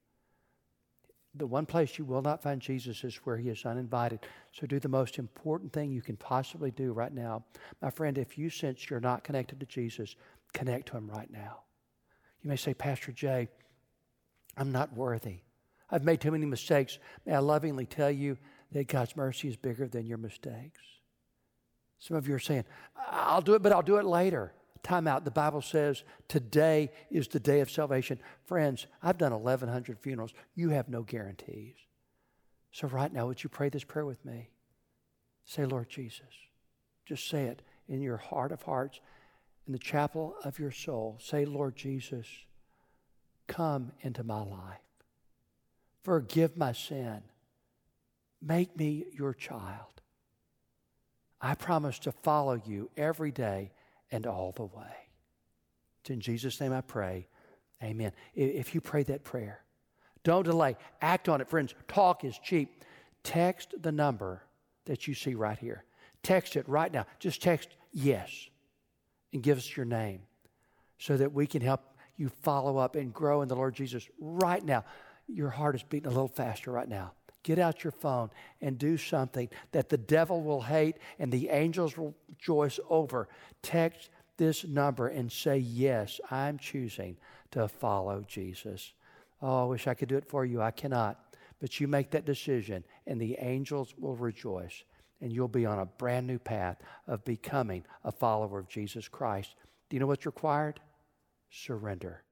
The 1.39 1.47
one 1.47 1.67
place 1.67 1.99
you 1.99 2.05
will 2.05 2.23
not 2.23 2.43
find 2.43 2.61
Jesus 2.61 3.05
is 3.05 3.17
where 3.25 3.37
He 3.37 3.49
is 3.49 3.65
uninvited. 3.65 4.21
So 4.53 4.67
do 4.67 4.79
the 4.79 4.89
most 4.89 5.19
important 5.19 5.73
thing 5.73 5.91
you 5.91 6.03
can 6.03 6.17
possibly 6.17 6.71
do 6.71 6.93
right 6.93 7.13
now. 7.13 7.45
My 7.83 7.91
friend, 7.91 8.17
if 8.17 8.39
you 8.39 8.49
sense 8.49 8.89
you're 8.89 9.01
not 9.01 9.25
connected 9.25 9.61
to 9.61 9.67
Jesus, 9.67 10.17
connect 10.53 10.89
to 10.89 10.97
Him 10.97 11.09
right 11.09 11.31
now. 11.31 11.61
You 12.43 12.49
may 12.49 12.57
say, 12.57 12.75
Pastor 12.75 13.13
Jay, 13.13 13.49
I'm 14.57 14.73
not 14.73 14.97
worthy. 14.97 15.41
I've 15.91 16.05
made 16.05 16.21
too 16.21 16.31
many 16.31 16.47
mistakes. 16.47 16.99
May 17.25 17.35
I 17.35 17.39
lovingly 17.39 17.87
tell 17.87 18.11
you 18.11 18.39
that 18.73 18.89
God's 18.89 19.17
mercy 19.17 19.49
is 19.49 19.57
bigger 19.57 19.87
than 19.87 20.07
your 20.07 20.19
mistakes. 20.19 20.81
Some 21.99 22.17
of 22.17 22.29
you 22.29 22.35
are 22.35 22.41
saying, 22.41 22.65
I'll 23.11 23.41
do 23.41 23.55
it, 23.55 23.63
but 23.63 23.73
I'll 23.73 23.83
do 23.83 23.97
it 23.97 24.05
later. 24.05 24.53
Time 24.87 25.09
out. 25.09 25.25
The 25.25 25.33
Bible 25.33 25.63
says 25.63 26.05
today 26.29 26.93
is 27.11 27.27
the 27.27 27.41
day 27.41 27.59
of 27.59 27.69
salvation. 27.69 28.21
Friends, 28.45 28.87
I've 29.03 29.19
done 29.19 29.33
1,100 29.33 29.99
funerals. 29.99 30.33
You 30.55 30.69
have 30.69 30.89
no 30.89 31.03
guarantees. 31.03 31.75
So, 32.71 32.87
right 32.87 33.13
now, 33.13 33.27
would 33.27 33.43
you 33.43 33.51
pray 33.51 33.69
this 33.69 33.83
prayer 33.83 34.07
with 34.07 34.25
me? 34.25 34.49
Say, 35.45 35.65
Lord 35.65 35.89
Jesus. 35.89 36.21
Just 37.05 37.29
say 37.29 37.47
it 37.47 37.63
in 37.89 38.01
your 38.01 38.19
heart 38.19 38.53
of 38.53 38.63
hearts, 38.63 39.01
in 39.67 39.73
the 39.73 39.79
chapel 39.81 40.37
of 40.45 40.61
your 40.61 40.71
soul. 40.71 41.19
Say, 41.21 41.45
Lord 41.45 41.75
Jesus, 41.75 42.29
come 43.49 43.91
into 44.03 44.23
my 44.23 44.45
life. 44.45 44.79
Forgive 46.05 46.57
my 46.57 46.71
sin. 46.71 47.23
Make 48.41 48.79
me 48.79 49.07
your 49.13 49.35
child. 49.35 50.01
I 51.41 51.57
promise 51.57 51.99
to 51.99 52.13
follow 52.13 52.63
you 52.65 52.89
every 52.97 53.33
day 53.33 53.73
and 54.11 54.27
all 54.27 54.53
the 54.53 54.65
way. 54.65 55.11
It's 56.01 56.11
in 56.11 56.21
Jesus' 56.21 56.61
name 56.61 56.73
I 56.73 56.81
pray. 56.81 57.29
Amen. 57.83 58.13
If 58.35 58.75
you 58.75 58.81
pray 58.81 59.03
that 59.05 59.25
prayer, 59.25 59.61
don't 60.25 60.45
delay. 60.45 60.77
Act 61.03 61.29
on 61.29 61.41
it, 61.41 61.49
friends. 61.49 61.75
Talk 61.89 62.25
is 62.25 62.39
cheap. 62.39 62.85
Text 63.23 63.75
the 63.81 63.93
number 63.93 64.43
that 64.87 65.07
you 65.07 65.15
see 65.15 65.35
right 65.35 65.59
here. 65.59 65.85
Text 66.23 66.57
it 66.57 66.69
right 66.69 66.93
now. 66.93 67.07
Just 67.19 67.43
text 67.43 67.69
yes 67.93 68.49
and 69.33 69.43
give 69.43 69.59
us 69.59 69.77
your 69.77 69.87
name 69.87 70.21
so 70.99 71.17
that 71.17 71.33
we 71.33 71.47
can 71.47 71.61
help 71.61 71.83
you 72.17 72.29
follow 72.29 72.79
up 72.79 72.97
and 72.97 73.13
grow 73.13 73.43
in 73.43 73.49
the 73.49 73.57
Lord 73.57 73.75
Jesus 73.75 74.09
right 74.19 74.65
now 74.65 74.85
your 75.29 75.51
heart 75.51 75.75
is 75.75 75.83
beating 75.83 76.07
a 76.07 76.11
little 76.11 76.29
faster 76.29 76.71
right 76.71 76.89
now. 76.89 77.13
Get 77.47 77.61
out 77.61 77.85
your 77.85 77.93
phone 77.93 78.31
and 78.61 78.77
do 78.77 78.97
something 78.97 79.49
that 79.71 79.89
the 79.89 79.97
devil 79.97 80.43
will 80.43 80.63
hate 80.63 80.97
and 81.21 81.31
the 81.31 81.49
angels 81.51 81.97
will 81.97 82.13
rejoice 82.29 82.81
over. 82.91 83.29
Text 83.63 84.11
this 84.37 84.65
number 84.65 85.07
and 85.07 85.31
say, 85.31 85.59
Yes, 85.59 86.21
I'm 86.29 86.59
choosing 86.59 87.17
to 87.53 87.69
follow 87.69 88.25
Jesus. 88.27 88.95
Oh, 89.41 89.63
I 89.63 89.67
wish 89.67 89.87
I 89.87 89.95
could 89.95 90.09
do 90.09 90.17
it 90.17 90.29
for 90.29 90.45
you. 90.45 90.61
I 90.61 90.73
cannot. 90.73 91.21
But 91.61 91.79
you 91.79 91.87
make 91.87 92.11
that 92.11 92.27
decision, 92.27 92.83
and 93.07 93.21
the 93.21 93.37
angels 93.39 93.95
will 93.97 94.17
rejoice, 94.17 94.83
and 95.21 95.31
you'll 95.31 95.47
be 95.47 95.67
on 95.67 95.79
a 95.79 95.87
brand 95.87 96.27
new 96.27 96.41
path 96.41 96.79
of 97.07 97.25
becoming 97.25 97.85
a 98.03 98.11
follower 98.11 98.59
of 98.59 98.69
Jesus 98.69 99.07
Christ. 99.07 99.55
Do 99.89 99.95
you 99.95 100.01
know 100.01 100.09
what's 100.09 100.27
required? 100.27 100.81
Surrender. 101.49 102.26